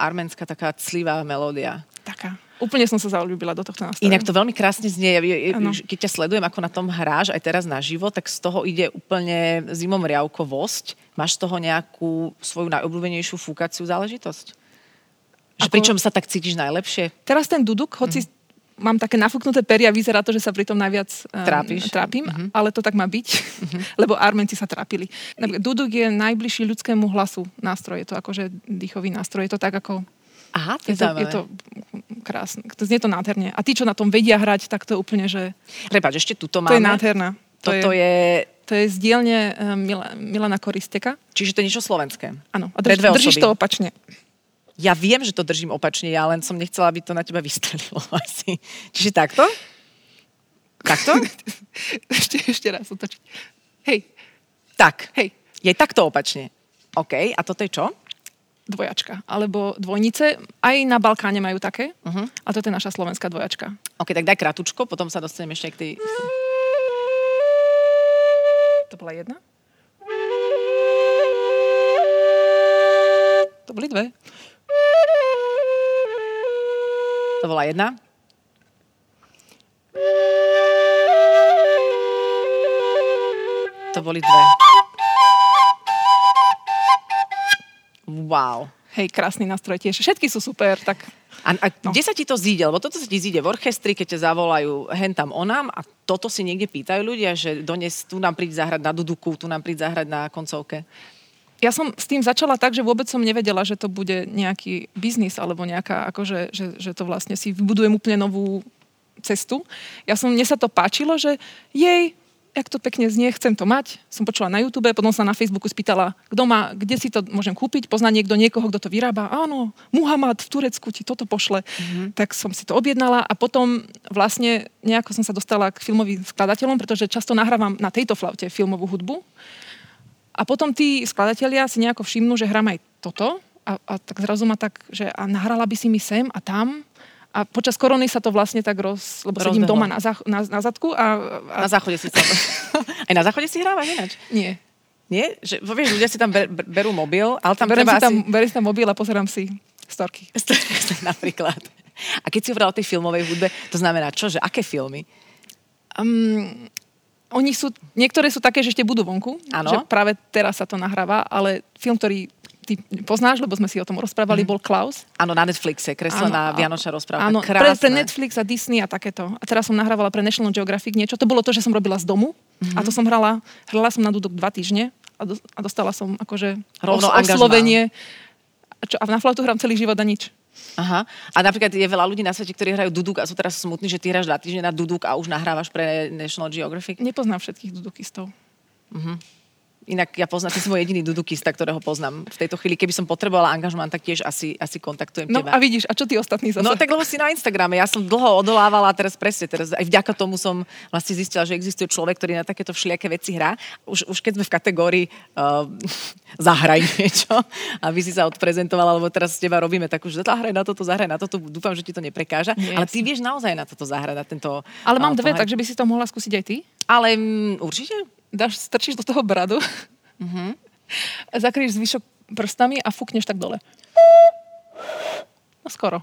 Bola 0.00 0.08
arménska 0.08 0.48
taká 0.48 0.72
clivá 0.72 1.20
melódia. 1.20 1.84
Taká. 2.00 2.40
Úplne 2.56 2.88
som 2.88 2.96
sa 2.96 3.20
zaľúbila 3.20 3.52
do 3.52 3.60
tohto 3.60 3.84
nástroja. 3.84 4.08
Inak 4.08 4.24
to 4.24 4.32
veľmi 4.32 4.56
krásne 4.56 4.88
znie. 4.88 5.20
Keď 5.84 6.08
ťa 6.08 6.10
sledujem, 6.16 6.40
ako 6.40 6.60
na 6.64 6.72
tom 6.72 6.88
hráš, 6.88 7.28
aj 7.28 7.40
teraz 7.44 7.68
na 7.68 7.76
živo, 7.84 8.08
tak 8.08 8.24
z 8.24 8.40
toho 8.40 8.64
ide 8.64 8.88
úplne 8.96 9.68
zimom 9.76 10.00
riavkovosť. 10.00 10.96
Máš 11.20 11.36
z 11.36 11.38
toho 11.44 11.56
nejakú 11.60 12.32
svoju 12.40 12.72
najobľúbenejšiu 12.72 13.36
fúkaciu 13.36 13.84
záležitosť? 13.84 14.56
Že 15.60 15.68
ako... 15.68 15.72
pričom 15.76 15.96
sa 16.00 16.08
tak 16.08 16.24
cítiš 16.24 16.56
najlepšie? 16.56 17.12
Teraz 17.28 17.44
ten 17.44 17.60
duduk, 17.60 17.92
hoci 18.00 18.24
mm 18.24 18.39
mám 18.80 18.96
také 18.96 19.20
nafúknuté 19.20 19.60
peria, 19.60 19.92
vyzerá 19.92 20.24
to, 20.24 20.32
že 20.32 20.40
sa 20.40 20.50
pri 20.50 20.64
tom 20.64 20.80
najviac 20.80 21.06
um, 21.30 21.44
Trápiš. 21.44 21.92
trápim, 21.92 22.24
uh-huh. 22.24 22.48
ale 22.50 22.72
to 22.72 22.80
tak 22.80 22.96
má 22.96 23.04
byť, 23.04 23.26
uh-huh. 23.28 23.80
lebo 24.02 24.16
Armenci 24.16 24.56
sa 24.56 24.64
trápili. 24.64 25.06
Duduk 25.60 25.92
je 25.92 26.08
najbližší 26.08 26.64
ľudskému 26.64 27.06
hlasu 27.12 27.44
nástroj, 27.60 28.02
je 28.02 28.08
to 28.08 28.16
akože 28.16 28.48
dýchový 28.64 29.12
nástroj, 29.12 29.46
je 29.46 29.52
to 29.54 29.60
tak 29.60 29.76
ako... 29.76 30.02
Aha, 30.50 30.82
to 30.82 30.90
je, 30.90 30.98
to, 30.98 31.06
je 31.14 31.28
to 31.30 31.40
krásne, 32.26 32.66
to 32.74 32.82
znie 32.82 32.98
to 32.98 33.06
nádherne. 33.06 33.54
A 33.54 33.60
tí, 33.62 33.70
čo 33.70 33.86
na 33.86 33.94
tom 33.94 34.10
vedia 34.10 34.34
hrať, 34.34 34.66
tak 34.66 34.82
to 34.82 34.96
je 34.96 34.98
úplne, 34.98 35.30
že... 35.30 35.54
Prepač, 35.86 36.18
ešte 36.18 36.34
tuto 36.34 36.58
máme. 36.58 36.74
To 36.74 36.78
je 36.82 36.88
nádherná. 36.90 37.28
To 37.62 37.70
Toto 37.70 37.90
je... 37.94 38.02
je... 38.02 38.58
To 38.70 38.78
je 38.78 38.86
z 38.86 38.96
dielne 39.02 39.38
Mila, 39.74 40.14
Milana 40.14 40.54
Koristeka. 40.54 41.18
Čiže 41.34 41.58
to 41.58 41.58
je 41.58 41.66
niečo 41.66 41.82
slovenské. 41.82 42.38
Áno. 42.54 42.70
A 42.70 42.78
drž, 42.78 43.02
držíš 43.02 43.42
to 43.42 43.50
opačne. 43.50 43.90
Ja 44.80 44.96
viem, 44.96 45.20
že 45.20 45.36
to 45.36 45.44
držím 45.44 45.76
opačne, 45.76 46.08
ja 46.08 46.24
len 46.24 46.40
som 46.40 46.56
nechcela, 46.56 46.88
aby 46.88 47.04
to 47.04 47.12
na 47.12 47.20
teba 47.20 47.44
vystrelilo 47.44 48.00
asi. 48.24 48.56
Čiže 48.96 49.12
takto? 49.12 49.44
Takto? 50.80 51.20
ešte, 52.16 52.40
ešte 52.48 52.68
raz 52.72 52.88
otočiť. 52.88 53.20
Hej. 53.84 54.08
Tak. 54.80 55.12
Hej. 55.20 55.36
Je 55.60 55.72
takto 55.76 56.08
opačne. 56.08 56.48
OK. 56.96 57.36
A 57.36 57.40
toto 57.44 57.60
je 57.60 57.68
čo? 57.68 57.92
Dvojačka. 58.64 59.20
Alebo 59.28 59.76
dvojnice. 59.76 60.40
Aj 60.64 60.76
na 60.88 60.96
Balkáne 60.96 61.44
majú 61.44 61.60
také. 61.60 61.92
Uh-huh. 62.00 62.24
A 62.24 62.48
toto 62.56 62.72
je 62.72 62.76
naša 62.80 62.94
slovenská 62.94 63.28
dvojačka. 63.28 63.76
OK, 64.00 64.16
tak 64.16 64.24
daj 64.24 64.40
kratučko, 64.40 64.88
potom 64.88 65.12
sa 65.12 65.20
dostaneme 65.20 65.52
ešte 65.52 65.76
k 65.76 65.76
tej... 65.76 65.90
To 68.88 68.96
bola 68.96 69.12
jedna. 69.12 69.36
To 73.68 73.70
boli 73.76 73.86
dve. 73.86 74.10
To 77.40 77.48
bola 77.48 77.64
jedna. 77.64 77.96
To 83.96 84.00
boli 84.04 84.20
dve. 84.20 84.42
Wow. 88.28 88.68
Hej, 88.92 89.08
krásny 89.08 89.48
nástroj 89.48 89.80
tiež. 89.80 89.96
Všetky 89.96 90.28
sú 90.28 90.44
super, 90.44 90.76
tak... 90.84 91.00
A, 91.40 91.56
a 91.56 91.66
no. 91.80 91.96
kde 91.96 92.04
sa 92.04 92.12
ti 92.12 92.28
to 92.28 92.36
zíde? 92.36 92.68
Lebo 92.68 92.76
toto 92.76 93.00
sa 93.00 93.08
ti 93.08 93.16
zíde 93.16 93.40
v 93.40 93.48
orchestri, 93.48 93.96
keď 93.96 94.12
ťa 94.12 94.28
zavolajú 94.28 94.92
hen 94.92 95.16
tam 95.16 95.32
onám 95.32 95.72
a 95.72 95.80
toto 96.04 96.28
si 96.28 96.44
niekde 96.44 96.68
pýtajú 96.68 97.00
ľudia, 97.00 97.32
že 97.32 97.64
dones 97.64 98.04
tu 98.04 98.20
nám 98.20 98.36
príď 98.36 98.60
zahrať 98.60 98.84
na 98.84 98.92
duduku, 98.92 99.40
tu 99.40 99.48
nám 99.48 99.64
príď 99.64 99.88
zahrať 99.88 100.06
na 100.10 100.28
koncovke 100.28 100.84
ja 101.60 101.70
som 101.70 101.92
s 101.92 102.08
tým 102.08 102.24
začala 102.24 102.56
tak, 102.56 102.72
že 102.72 102.80
vôbec 102.80 103.04
som 103.04 103.20
nevedela, 103.20 103.60
že 103.68 103.76
to 103.76 103.86
bude 103.92 104.24
nejaký 104.32 104.88
biznis 104.96 105.36
alebo 105.36 105.68
nejaká, 105.68 106.08
akože, 106.08 106.56
že, 106.56 106.66
že 106.80 106.90
to 106.96 107.04
vlastne 107.04 107.36
si 107.36 107.52
vybudujem 107.52 107.92
úplne 107.92 108.16
novú 108.16 108.64
cestu. 109.20 109.62
Ja 110.08 110.16
som, 110.16 110.32
mne 110.32 110.44
sa 110.48 110.56
to 110.56 110.72
páčilo, 110.72 111.20
že 111.20 111.36
jej, 111.76 112.16
jak 112.56 112.66
to 112.72 112.80
pekne 112.80 113.06
znie, 113.12 113.28
chcem 113.36 113.52
to 113.52 113.68
mať. 113.68 114.00
Som 114.08 114.24
počula 114.24 114.48
na 114.48 114.64
YouTube, 114.64 114.88
potom 114.96 115.12
sa 115.12 115.20
na 115.20 115.36
Facebooku 115.36 115.68
spýtala, 115.68 116.16
kto 116.32 116.42
má, 116.48 116.72
kde 116.72 116.96
si 116.96 117.12
to 117.12 117.20
môžem 117.28 117.52
kúpiť, 117.52 117.86
pozná 117.86 118.08
niekto 118.08 118.34
niekoho, 118.40 118.72
kto 118.72 118.80
to 118.80 118.88
vyrába. 118.88 119.28
Áno, 119.28 119.76
Muhammad 119.92 120.40
v 120.40 120.48
Turecku 120.48 120.88
ti 120.90 121.04
toto 121.04 121.28
pošle. 121.28 121.60
Mm-hmm. 121.60 122.16
Tak 122.16 122.32
som 122.32 122.50
si 122.56 122.64
to 122.64 122.72
objednala 122.72 123.20
a 123.20 123.32
potom 123.36 123.84
vlastne 124.08 124.72
nejako 124.80 125.12
som 125.12 125.24
sa 125.28 125.36
dostala 125.36 125.68
k 125.68 125.84
filmovým 125.84 126.24
skladateľom, 126.24 126.80
pretože 126.80 127.04
často 127.04 127.36
nahrávam 127.36 127.76
na 127.76 127.92
tejto 127.92 128.16
flaute 128.16 128.48
filmovú 128.48 128.88
hudbu. 128.88 129.20
A 130.40 130.42
potom 130.48 130.72
tí 130.72 131.04
skladatelia 131.04 131.68
si 131.68 131.84
nejako 131.84 132.00
všimnú, 132.00 132.32
že 132.40 132.48
hrám 132.48 132.72
aj 132.72 132.78
toto 133.04 133.44
a, 133.68 133.76
a 133.76 133.94
tak 134.00 134.24
zrazu 134.24 134.48
ma 134.48 134.56
tak, 134.56 134.80
že 134.88 135.12
a 135.12 135.28
nahrala 135.28 135.68
by 135.68 135.76
si 135.76 135.92
mi 135.92 136.00
sem 136.00 136.24
a 136.32 136.40
tam 136.40 136.80
a 137.30 137.46
počas 137.46 137.76
korony 137.78 138.10
sa 138.10 138.18
to 138.18 138.34
vlastne 138.34 138.58
tak 138.58 138.74
roz... 138.80 139.22
Lebo 139.22 139.38
Rozbehlo. 139.38 139.54
sedím 139.54 139.68
doma 139.68 139.86
na, 139.86 140.02
zach, 140.02 140.18
na, 140.26 140.42
na 140.42 140.58
zadku 140.64 140.90
a, 140.96 141.06
a... 141.46 141.58
Na 141.62 141.70
záchode 141.70 141.94
si 141.94 142.10
sa... 142.10 142.18
Aj 143.08 143.14
na 143.14 143.22
záchode 143.22 143.46
si 143.46 143.62
hrávaš 143.62 143.86
ináč? 143.86 144.12
Nie. 144.34 144.58
Nie? 145.06 145.38
Že, 145.38 145.62
vieš, 145.62 145.90
ľudia 145.94 146.08
si 146.10 146.18
tam 146.18 146.34
ber, 146.34 146.50
berú 146.50 146.90
mobil, 146.90 147.38
ale 147.38 147.54
tam 147.54 147.70
berem 147.70 147.86
treba 147.86 147.98
si 147.98 148.02
tam, 148.02 148.14
asi... 148.18 148.30
Berem 148.34 148.48
si 148.50 148.54
tam 148.56 148.66
mobil 148.66 148.86
a 148.88 148.94
pozerám 148.98 149.30
si 149.30 149.46
storky. 149.86 150.26
Storky 150.34 150.74
napríklad. 151.10 151.60
A 152.24 152.26
keď 152.32 152.40
si 152.42 152.48
hovorila 152.50 152.72
o 152.72 152.78
tej 152.78 152.86
filmovej 152.86 153.22
hudbe, 153.30 153.46
to 153.70 153.78
znamená 153.78 154.10
čo? 154.10 154.26
Že 154.26 154.42
aké 154.42 154.66
filmy? 154.66 155.06
Um, 155.94 156.66
oni 157.30 157.54
sú, 157.54 157.70
niektoré 157.94 158.26
sú 158.30 158.42
také, 158.42 158.60
že 158.60 158.74
ešte 158.74 158.82
budú 158.82 159.06
vonku. 159.06 159.38
Ano. 159.54 159.70
Že 159.70 159.76
práve 159.86 160.18
teraz 160.34 160.58
sa 160.58 160.66
to 160.66 160.74
nahráva, 160.74 161.22
ale 161.30 161.62
film, 161.78 161.94
ktorý 161.94 162.26
ty 162.70 162.78
poznáš, 163.02 163.42
lebo 163.42 163.50
sme 163.58 163.66
si 163.66 163.82
o 163.82 163.86
tom 163.86 163.98
rozprávali, 163.98 164.46
mm. 164.46 164.48
bol 164.48 164.60
Klaus. 164.62 165.02
Áno, 165.18 165.34
na 165.34 165.42
Netflixe, 165.42 165.98
kreslená 165.98 166.54
Vianočná 166.54 166.94
rozpráva. 166.94 167.26
Áno, 167.26 167.42
pre, 167.42 167.58
pre 167.58 167.90
Netflix 167.90 168.38
a 168.38 168.44
Disney 168.46 168.78
a 168.78 168.86
takéto. 168.86 169.26
A 169.26 169.44
teraz 169.48 169.66
som 169.66 169.74
nahrávala 169.74 170.12
pre 170.14 170.22
National 170.22 170.54
Geographic 170.54 170.94
niečo. 170.94 171.18
To 171.18 171.26
bolo 171.26 171.42
to, 171.42 171.50
že 171.50 171.66
som 171.66 171.74
robila 171.74 171.98
z 171.98 172.06
domu 172.06 172.36
mm-hmm. 172.62 172.78
a 172.78 172.80
to 172.86 172.94
som 172.94 173.02
hrala, 173.02 173.42
hrala 173.66 173.88
som 173.90 174.06
na 174.06 174.14
dudok 174.14 174.36
dva 174.38 174.54
týždne 174.54 174.94
a, 175.18 175.22
do, 175.26 175.34
a 175.34 175.60
dostala 175.64 175.90
som 175.90 176.14
akože 176.14 176.62
Rovno 176.84 177.10
os, 177.10 177.26
oslovenie. 177.26 177.90
A, 178.78 178.84
čo, 178.86 178.96
a 179.02 179.04
na 179.10 179.18
flautu 179.18 179.42
hrám 179.42 179.58
celý 179.58 179.74
život 179.74 179.98
a 179.98 180.04
nič. 180.06 180.30
Aha. 180.78 181.04
A 181.34 181.38
napríklad 181.42 181.72
je 181.72 181.84
veľa 181.84 182.06
ľudí 182.06 182.24
na 182.24 182.32
svete, 182.32 182.54
ktorí 182.54 182.72
hrajú 182.76 182.90
duduk 182.94 183.20
a 183.20 183.28
sú 183.28 183.34
teraz 183.34 183.58
smutní, 183.60 183.90
že 183.90 184.00
ty 184.00 184.12
hráš 184.12 184.28
dva 184.28 184.38
týždne 184.40 184.64
na 184.64 184.72
duduk 184.72 185.04
a 185.04 185.16
už 185.16 185.28
nahrávaš 185.28 185.68
pre 185.72 186.08
National 186.12 186.48
Geographic? 186.52 187.02
Nepoznám 187.02 187.42
všetkých 187.42 187.74
dudukistov. 187.76 188.30
Inak 189.88 190.12
ja 190.12 190.28
poznám, 190.28 190.52
ty 190.52 190.60
si 190.60 190.68
môj 190.68 190.84
jediný 190.84 191.00
dudukista, 191.00 191.48
ktorého 191.48 191.80
poznám. 191.80 192.28
V 192.28 192.36
tejto 192.36 192.60
chvíli, 192.60 192.76
keby 192.76 192.92
som 192.92 193.08
potrebovala 193.08 193.48
angažmán, 193.48 193.88
tak 193.88 194.04
tiež 194.04 194.20
asi, 194.28 194.52
asi 194.60 194.76
kontaktujem 194.76 195.32
No 195.32 195.40
teba. 195.40 195.56
a 195.56 195.58
vidíš, 195.58 195.88
a 195.88 195.96
čo 195.96 196.04
tí 196.04 196.20
ostatní 196.20 196.52
zase? 196.52 196.60
No 196.60 196.76
tak 196.76 196.92
lebo 196.92 197.00
si 197.00 197.16
na 197.16 197.32
Instagrame, 197.32 197.80
ja 197.80 197.88
som 197.88 198.04
dlho 198.04 198.44
odolávala 198.44 198.92
a 198.92 198.94
teraz 198.94 199.16
presne, 199.16 199.48
teraz 199.48 199.72
aj 199.72 199.80
vďaka 199.88 200.12
tomu 200.12 200.36
som 200.36 200.68
vlastne 200.92 201.16
zistila, 201.16 201.48
že 201.48 201.56
existuje 201.56 201.88
človek, 201.88 202.20
ktorý 202.20 202.36
na 202.36 202.44
takéto 202.44 202.76
všelijaké 202.76 203.08
veci 203.08 203.32
hrá. 203.32 203.56
Už, 203.88 204.04
už 204.04 204.20
keď 204.20 204.36
sme 204.36 204.44
v 204.44 204.52
kategórii 204.52 205.04
uh, 205.08 205.64
zahraj 206.36 206.84
niečo, 207.00 207.40
aby 207.80 208.04
si 208.04 208.12
sa 208.12 208.28
odprezentovala, 208.28 209.00
lebo 209.00 209.08
teraz 209.08 209.36
s 209.36 209.40
teba 209.40 209.64
robíme 209.64 209.88
takú, 209.88 210.12
že 210.12 210.20
zahraj 210.20 210.52
na 210.52 210.60
toto, 210.60 210.84
zahraj 210.84 211.08
na 211.08 211.16
toto, 211.16 211.40
dúfam, 211.40 211.72
že 211.72 211.80
ti 211.80 211.96
to 211.96 212.04
neprekáža. 212.04 212.52
Nie, 212.60 212.76
ale 212.76 212.84
ty 212.84 213.00
vieš 213.00 213.24
naozaj 213.24 213.56
na 213.56 213.64
toto 213.64 213.88
zahrať, 213.88 214.12
na 214.12 214.26
tento... 214.28 214.60
Ale 214.84 215.00
mám 215.00 215.16
uh, 215.16 215.24
dve, 215.24 215.32
takže 215.32 215.56
by 215.56 215.64
si 215.64 215.72
to 215.72 215.88
mohla 215.88 216.04
skúsiť 216.04 216.32
aj 216.36 216.44
ty. 216.44 216.56
Ale 216.84 217.16
mm, 217.16 217.64
určite? 217.64 218.19
Dáš, 218.32 218.56
strčíš 218.58 218.94
do 218.94 219.02
toho 219.02 219.22
bradu, 219.22 219.58
Mhm. 220.20 220.54
zakryješ 221.44 221.72
zvyšok 221.74 222.02
prstami 222.36 222.78
a 222.78 222.90
fúkneš 222.90 223.26
tak 223.26 223.38
dole. 223.38 223.58
No 225.64 225.68
skoro. 225.68 226.02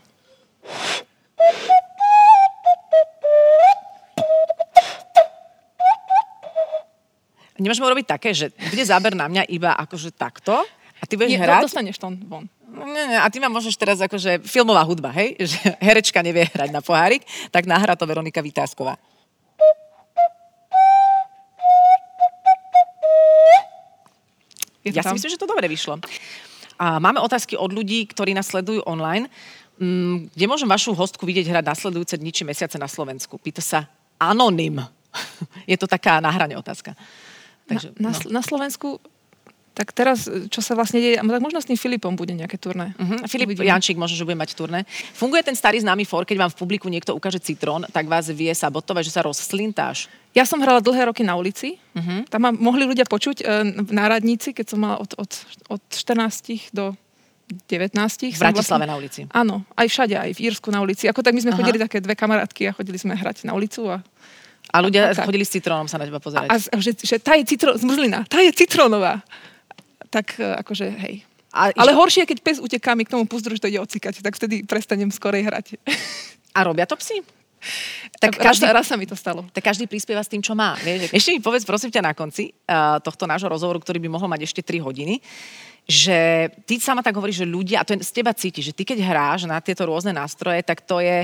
Nemôžeme 7.58 7.90
robiť 7.90 8.06
také, 8.06 8.30
že 8.38 8.54
bude 8.54 8.86
záber 8.86 9.18
na 9.18 9.26
mňa 9.26 9.50
iba 9.50 9.74
akože 9.74 10.14
takto 10.14 10.62
a 10.98 11.04
ty 11.10 11.18
budeš 11.18 11.34
Nie, 11.34 11.42
hrať. 11.42 11.62
dostaneš 11.66 11.98
to 11.98 12.14
von. 12.30 12.46
Nie, 12.70 13.10
nie, 13.10 13.18
a 13.18 13.26
ty 13.34 13.42
ma 13.42 13.50
môžeš 13.50 13.74
teraz 13.74 13.98
akože 13.98 14.46
filmová 14.46 14.86
hudba, 14.86 15.10
hej? 15.10 15.34
Že 15.50 15.74
herečka 15.82 16.22
nevie 16.22 16.46
hrať 16.46 16.70
na 16.70 16.86
pohárik, 16.86 17.26
tak 17.50 17.66
nahrá 17.66 17.98
to 17.98 18.06
Veronika 18.06 18.46
Vytázková. 18.46 19.02
Je 24.88 24.96
Ja 24.96 25.04
si 25.04 25.12
tam? 25.12 25.16
myslím, 25.20 25.32
že 25.36 25.42
to 25.42 25.50
dobre 25.50 25.68
vyšlo. 25.68 26.00
A 26.78 27.02
máme 27.02 27.20
otázky 27.20 27.58
od 27.58 27.74
ľudí, 27.74 28.06
ktorí 28.08 28.32
nás 28.38 28.48
sledujú 28.48 28.86
online. 28.86 29.28
Mm, 29.78 30.30
Kde 30.34 30.46
môžem 30.50 30.70
vašu 30.70 30.94
hostku 30.94 31.26
vidieť 31.26 31.50
hrať 31.50 31.66
nasledujúce 31.66 32.16
dni 32.18 32.32
či 32.34 32.46
mesiace 32.46 32.78
na 32.78 32.90
Slovensku? 32.90 33.38
Pýta 33.42 33.62
sa 33.62 33.90
Anonym. 34.18 34.82
Je 35.72 35.78
to 35.78 35.90
taká 35.90 36.22
na 36.22 36.30
hrane 36.34 36.58
otázka. 36.58 36.94
Takže, 37.68 37.94
na, 38.00 38.10
na, 38.10 38.18
no. 38.18 38.30
na 38.40 38.42
Slovensku, 38.42 38.98
tak 39.78 39.94
teraz, 39.94 40.26
čo 40.26 40.58
sa 40.66 40.74
vlastne 40.74 40.98
deje, 40.98 41.16
tak 41.22 41.42
možno 41.44 41.62
s 41.62 41.70
tým 41.70 41.78
Filipom 41.78 42.18
bude 42.18 42.34
nejaké 42.34 42.58
turné. 42.58 42.98
Uh-huh. 42.98 43.22
Filip 43.30 43.54
Uvidíme. 43.54 43.70
Jančík 43.70 43.94
možno, 43.94 44.18
že 44.18 44.26
bude 44.26 44.34
mať 44.34 44.58
turné. 44.58 44.90
Funguje 45.14 45.46
ten 45.46 45.54
starý 45.54 45.78
známy 45.86 46.02
for, 46.02 46.26
keď 46.26 46.50
vám 46.50 46.52
v 46.58 46.58
publiku 46.58 46.90
niekto 46.90 47.14
ukáže 47.14 47.38
citrón, 47.38 47.86
tak 47.94 48.10
vás 48.10 48.26
vie 48.34 48.50
sabotovať, 48.50 49.06
že 49.06 49.14
sa 49.14 49.22
rozslintáš. 49.22 50.10
Ja 50.38 50.46
som 50.46 50.62
hrala 50.62 50.78
dlhé 50.78 51.10
roky 51.10 51.26
na 51.26 51.34
ulici. 51.34 51.82
Uh-huh. 51.98 52.22
Tam 52.30 52.46
ma 52.46 52.54
mohli 52.54 52.86
ľudia 52.86 53.10
počuť 53.10 53.42
e, 53.42 53.46
v 53.82 53.92
náradnici, 53.92 54.54
keď 54.54 54.66
som 54.70 54.80
mala 54.86 55.02
od, 55.02 55.18
od, 55.18 55.32
od 55.74 55.82
14 55.90 56.70
do 56.70 56.94
19. 57.66 57.96
V 58.36 58.38
Bratislave 58.38 58.86
na 58.86 58.94
ulici. 58.94 59.26
Áno, 59.34 59.66
aj 59.74 59.88
všade, 59.88 60.14
aj 60.14 60.32
v 60.36 60.40
Írsku 60.52 60.70
na 60.70 60.84
ulici. 60.84 61.10
Ako 61.10 61.26
tak 61.26 61.34
my 61.34 61.42
sme 61.42 61.56
Aha. 61.56 61.60
chodili 61.64 61.82
také 61.82 61.98
dve 61.98 62.14
kamarátky 62.14 62.70
a 62.70 62.72
chodili 62.78 63.02
sme 63.02 63.18
hrať 63.18 63.48
na 63.50 63.58
ulicu 63.58 63.88
a, 63.90 64.04
A 64.70 64.78
ľudia 64.84 65.10
A 65.10 65.16
tak. 65.16 65.26
chodili 65.32 65.48
s 65.48 65.56
citrónom 65.56 65.88
sa 65.88 65.96
na 65.98 66.06
teba 66.06 66.20
pozerať. 66.20 66.52
a, 66.52 66.56
a 66.60 66.76
že, 66.78 66.92
že 67.00 67.18
tá 67.18 67.40
je 67.40 67.48
citro, 67.48 67.72
zmrzlina, 67.74 68.28
tá 68.28 68.44
je 68.44 68.52
citrónová. 68.52 69.24
Tak 70.12 70.38
e, 70.38 70.60
akože, 70.60 70.86
hej. 71.08 71.24
A, 71.56 71.72
Ale 71.72 71.96
išlo- 71.96 72.04
horšie 72.04 72.22
je, 72.28 72.32
keď 72.36 72.40
pes 72.44 72.58
uteká 72.60 72.92
mi 73.00 73.08
k 73.08 73.16
tomu 73.16 73.24
puzdru, 73.24 73.56
že 73.56 73.64
to 73.64 73.72
ide 73.72 73.80
ocikať, 73.80 74.20
tak 74.20 74.36
vtedy 74.36 74.68
prestanem 74.68 75.08
skorej 75.08 75.48
hrať. 75.48 75.80
a 76.52 76.60
robia 76.68 76.84
to 76.84 77.00
psi? 77.00 77.24
Tak 78.18 78.38
raz, 78.38 78.56
každý, 78.56 78.66
raz 78.70 78.86
sa 78.88 78.96
mi 78.98 79.06
to 79.06 79.14
stalo. 79.14 79.46
tak 79.54 79.62
každý 79.62 79.86
prispieva 79.86 80.22
s 80.24 80.30
tým, 80.32 80.42
čo 80.42 80.58
má. 80.58 80.78
Vieš? 80.82 81.14
Ešte 81.14 81.30
mi 81.36 81.42
povedz, 81.42 81.66
prosím 81.66 81.94
ťa, 81.94 82.02
na 82.02 82.14
konci 82.18 82.50
uh, 82.50 82.98
tohto 83.02 83.30
nášho 83.30 83.50
rozhovoru, 83.50 83.78
ktorý 83.82 84.02
by 84.02 84.10
mohol 84.10 84.30
mať 84.30 84.50
ešte 84.50 84.62
3 84.66 84.82
hodiny, 84.82 85.22
že 85.88 86.52
ty 86.68 86.84
sama 86.84 87.00
tak 87.00 87.16
hovoríš, 87.16 87.48
že 87.48 87.48
ľudia, 87.48 87.80
a 87.80 87.88
to 87.88 87.96
je 87.96 88.04
z 88.04 88.12
teba 88.12 88.36
cíti, 88.36 88.60
že 88.60 88.76
ty 88.76 88.84
keď 88.84 89.00
hráš 89.08 89.48
na 89.48 89.64
tieto 89.64 89.88
rôzne 89.88 90.12
nástroje, 90.12 90.60
tak 90.60 90.84
to 90.84 91.00
je, 91.00 91.24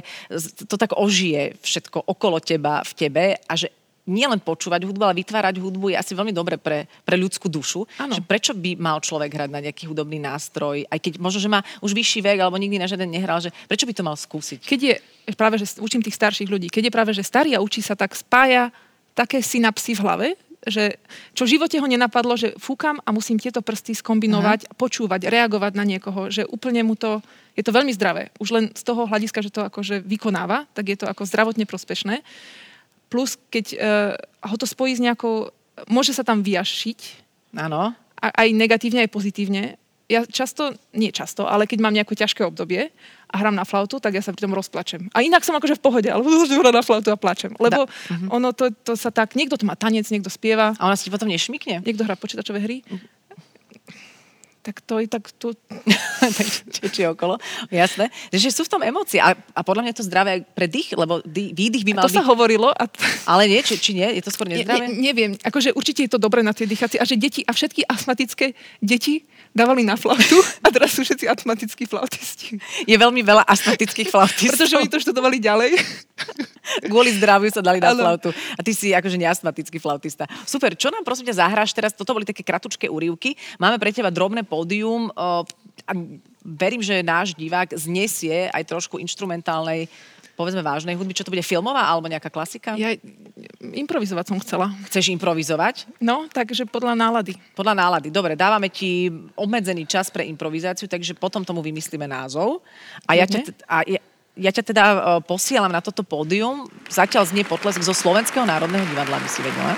to 0.63 0.76
tak 0.80 0.96
ožije 0.96 1.60
všetko 1.60 2.08
okolo 2.08 2.39
teba, 2.39 2.80
v 2.88 2.93
tebe 2.96 3.26
a 3.36 3.54
že 3.60 3.67
nielen 4.04 4.44
počúvať 4.44 4.84
hudbu, 4.84 5.04
ale 5.08 5.24
vytvárať 5.24 5.63
hudbu 5.63 5.96
je 5.96 6.00
asi 6.00 6.12
veľmi 6.12 6.36
dobre 6.36 6.60
pre, 6.60 6.92
pre 7.08 7.16
ľudskú 7.16 7.48
dušu. 7.48 7.88
Že 7.96 8.24
prečo 8.28 8.52
by 8.52 8.76
mal 8.76 9.00
človek 9.00 9.32
hrať 9.32 9.50
na 9.50 9.63
nejaký 9.63 9.88
hudobný 9.88 10.20
nástroj, 10.20 10.84
aj 10.92 11.00
keď 11.00 11.13
možno, 11.24 11.39
že 11.39 11.48
má 11.48 11.63
už 11.80 11.96
vyšší 11.96 12.20
vek, 12.20 12.38
alebo 12.44 12.60
nikdy 12.60 12.76
na 12.76 12.89
žiaden 12.89 13.08
nehral, 13.08 13.39
že 13.39 13.56
prečo 13.68 13.88
by 13.88 13.94
to 13.96 14.04
mal 14.04 14.18
skúsiť? 14.20 14.60
keď 14.74 14.80
je 14.84 14.94
práve, 15.39 15.56
že 15.56 15.80
učím 15.80 16.04
tých 16.04 16.18
starších 16.18 16.50
ľudí, 16.50 16.68
keď 16.68 16.89
je 16.89 16.96
práve, 16.96 17.12
že 17.16 17.24
starý 17.24 17.56
a 17.56 17.63
učí 17.63 17.80
sa, 17.80 17.96
tak 17.96 18.12
spája 18.18 18.74
také 19.13 19.39
synapsy 19.39 19.96
v 19.96 20.04
hlave, 20.04 20.28
že 20.63 20.96
čo 21.36 21.44
v 21.44 21.60
živote 21.60 21.76
ho 21.80 21.88
nenapadlo, 21.88 22.39
že 22.39 22.56
fúkam 22.56 23.00
a 23.04 23.12
musím 23.12 23.36
tieto 23.36 23.60
prsty 23.60 24.00
skombinovať, 24.00 24.66
uh-huh. 24.68 24.76
počúvať, 24.80 25.28
reagovať 25.28 25.74
na 25.76 25.84
niekoho, 25.84 26.32
že 26.32 26.48
úplne 26.48 26.88
mu 26.88 26.96
to, 26.96 27.20
je 27.54 27.63
to 27.63 27.76
veľmi 27.76 27.92
zdravé. 27.92 28.32
Už 28.39 28.56
len 28.56 28.66
z 28.72 28.84
toho 28.84 29.04
hľadiska, 29.04 29.44
že 29.44 29.52
to 29.52 29.68
akože 29.68 30.02
vykonáva, 30.08 30.66
tak 30.72 30.96
je 30.96 30.98
to 31.04 31.06
ako 31.08 31.28
zdravotne 31.28 31.68
prospešné. 31.68 32.24
Plus, 33.13 33.38
keď 33.47 33.65
uh, 33.71 34.12
ho 34.43 34.56
to 34.58 34.65
spojí 34.65 34.91
s 34.91 34.99
nejakou, 34.99 35.54
môže 35.86 36.10
sa 36.12 36.26
tam 36.26 36.41
vyjašiť, 36.41 36.99
Áno. 37.54 37.93
aj 38.17 38.47
negatívne, 38.49 39.06
aj 39.06 39.13
pozitívne. 39.13 39.78
Ja 40.10 40.26
často, 40.26 40.73
nie 40.91 41.10
často, 41.10 41.45
ale 41.45 41.63
keď 41.63 41.80
mám 41.80 41.93
nejaké 41.93 42.13
ťažké 42.13 42.43
obdobie 42.43 42.89
a 43.26 43.36
hrám 43.36 43.54
na 43.54 43.63
flautu, 43.63 43.97
tak 43.97 44.13
ja 44.13 44.21
sa 44.21 44.30
pri 44.30 44.43
tom 44.43 44.52
rozplačem. 44.52 45.08
A 45.10 45.21
inak 45.21 45.41
som 45.41 45.54
akože 45.54 45.78
v 45.78 45.82
pohode, 45.82 46.10
ale 46.10 46.21
že 46.49 46.54
hrám 46.54 46.73
na 46.73 46.82
flautu 46.82 47.08
a 47.08 47.17
plačem. 47.17 47.54
Lebo 47.56 47.86
Mhm. 48.10 48.28
ono 48.30 48.49
to, 48.52 48.73
to 48.73 48.93
sa 48.93 49.10
tak, 49.10 49.34
niekto 49.34 49.56
to 49.56 49.63
má 49.63 49.73
tanec, 49.73 50.04
niekto 50.06 50.28
spieva, 50.28 50.73
A 50.76 50.84
ona 50.84 50.97
si 50.97 51.08
potom 51.08 51.26
nešmikne? 51.26 51.82
niekto 51.82 52.02
hrá 52.02 52.13
počítačové 52.13 52.60
hry. 52.60 52.82
Tak 54.63 54.80
to 54.80 54.95
je 55.04 55.12
tak 55.12 55.28
tu... 55.36 55.52
či 56.95 57.04
okolo, 57.04 57.36
jasné. 57.67 58.08
Že 58.32 58.49
sú 58.49 58.62
v 58.63 58.71
tom 58.71 58.82
emócie 58.82 59.19
a, 59.19 59.36
a 59.36 59.60
podľa 59.60 59.84
mňa 59.84 59.93
to 59.93 60.08
zdravé 60.08 60.30
aj 60.39 60.41
pre 60.56 60.71
dých, 60.71 60.95
lebo 60.95 61.19
dý, 61.28 61.52
výdych 61.52 61.84
by 61.84 61.91
mal 61.99 62.08
To 62.08 62.15
sa 62.15 62.23
byť... 62.23 62.30
hovorilo 62.32 62.71
a... 62.71 62.88
Ale 63.28 63.52
nie, 63.52 63.60
či, 63.60 63.76
či 63.76 63.91
nie? 63.91 64.08
Je 64.15 64.23
to 64.23 64.32
skôr 64.32 64.47
Ne, 64.47 64.63
nezdravé? 64.63 64.88
ne, 64.88 65.04
neviem, 65.04 65.36
akože 65.36 65.76
určite 65.76 66.08
je 66.08 66.12
to 66.12 66.19
dobré 66.19 66.39
na 66.39 66.56
tie 66.56 66.63
dýchacie 66.63 66.95
a 66.95 67.04
že 67.04 67.19
deti 67.19 67.43
a 67.43 67.52
všetky 67.52 67.84
astmatické 67.84 68.56
deti 68.80 69.28
dávali 69.52 69.84
na 69.84 69.93
flautu 69.93 70.39
a 70.63 70.71
teraz 70.71 70.95
sú 70.95 71.04
všetci 71.04 71.28
astmatickí 71.28 71.84
flautisti. 71.86 72.58
Je 72.88 72.95
veľmi 72.95 73.21
veľa 73.21 73.43
astmatických 73.45 74.10
flautistov. 74.10 74.63
Pretože 74.63 74.80
oni 74.80 74.89
to 74.89 74.97
študovali 74.97 75.38
ďalej. 75.38 75.78
Kvôli 76.88 77.12
zdraviu 77.13 77.52
sa 77.52 77.60
dali 77.60 77.78
na 77.78 77.91
Áno. 77.91 78.02
flautu. 78.02 78.30
A 78.56 78.62
ty 78.63 78.71
si 78.71 78.95
akože 78.95 79.13
neastmatický 79.13 79.78
flautista. 79.78 80.26
Super, 80.47 80.73
čo 80.73 80.89
nám 80.89 81.04
prosím 81.04 81.30
ťa 81.30 81.43
zahráš 81.45 81.76
teraz? 81.76 81.91
Toto 81.93 82.15
boli 82.15 82.23
také 82.23 82.41
kratučké 82.41 82.88
úrivky. 82.88 83.36
Máme 83.60 83.78
pre 83.78 83.91
teba 83.91 84.10
drobné 84.10 84.41
pódium. 84.54 85.10
A 85.18 85.92
verím, 86.46 86.86
že 86.86 87.02
náš 87.02 87.34
divák 87.34 87.74
znesie 87.74 88.54
aj 88.54 88.70
trošku 88.70 89.02
instrumentálnej 89.02 89.89
povedzme 90.34 90.66
vážnej 90.66 90.98
hudby. 90.98 91.13
Čo 91.13 91.30
to 91.30 91.34
bude, 91.34 91.46
filmová 91.46 91.86
alebo 91.86 92.10
nejaká 92.10 92.34
klasika? 92.34 92.74
Ja 92.74 92.98
improvizovať 93.62 94.26
som 94.34 94.42
chcela. 94.42 94.74
Chceš 94.89 95.13
improvizovať? 95.13 95.86
No, 96.02 96.26
takže 96.26 96.66
podľa 96.66 96.98
nálady. 96.98 97.38
Podľa 97.54 97.78
nálady. 97.78 98.10
Dobre, 98.10 98.34
dávame 98.34 98.74
ti 98.74 99.13
obmedzený 99.38 99.86
čas 99.86 100.10
pre 100.10 100.26
improvizáciu, 100.26 100.89
takže 100.89 101.13
potom 101.13 101.46
tomu 101.46 101.62
vymyslíme 101.62 102.10
názov. 102.10 102.66
A 103.06 103.13
ja 103.13 103.30
ťa, 103.30 103.39
a 103.70 103.86
ja, 103.86 104.02
ja 104.34 104.50
ťa 104.50 104.63
teda 104.66 104.84
posielam 105.30 105.70
na 105.70 105.86
toto 105.86 106.02
pódium. 106.02 106.66
Zatiaľ 106.89 107.30
znie 107.30 107.46
potlesk 107.46 107.86
zo 107.86 107.94
Slovenského 107.94 108.50
národného 108.50 108.89
divadla, 108.89 109.22
by 109.22 109.30
si 109.30 109.46
vedela. 109.46 109.78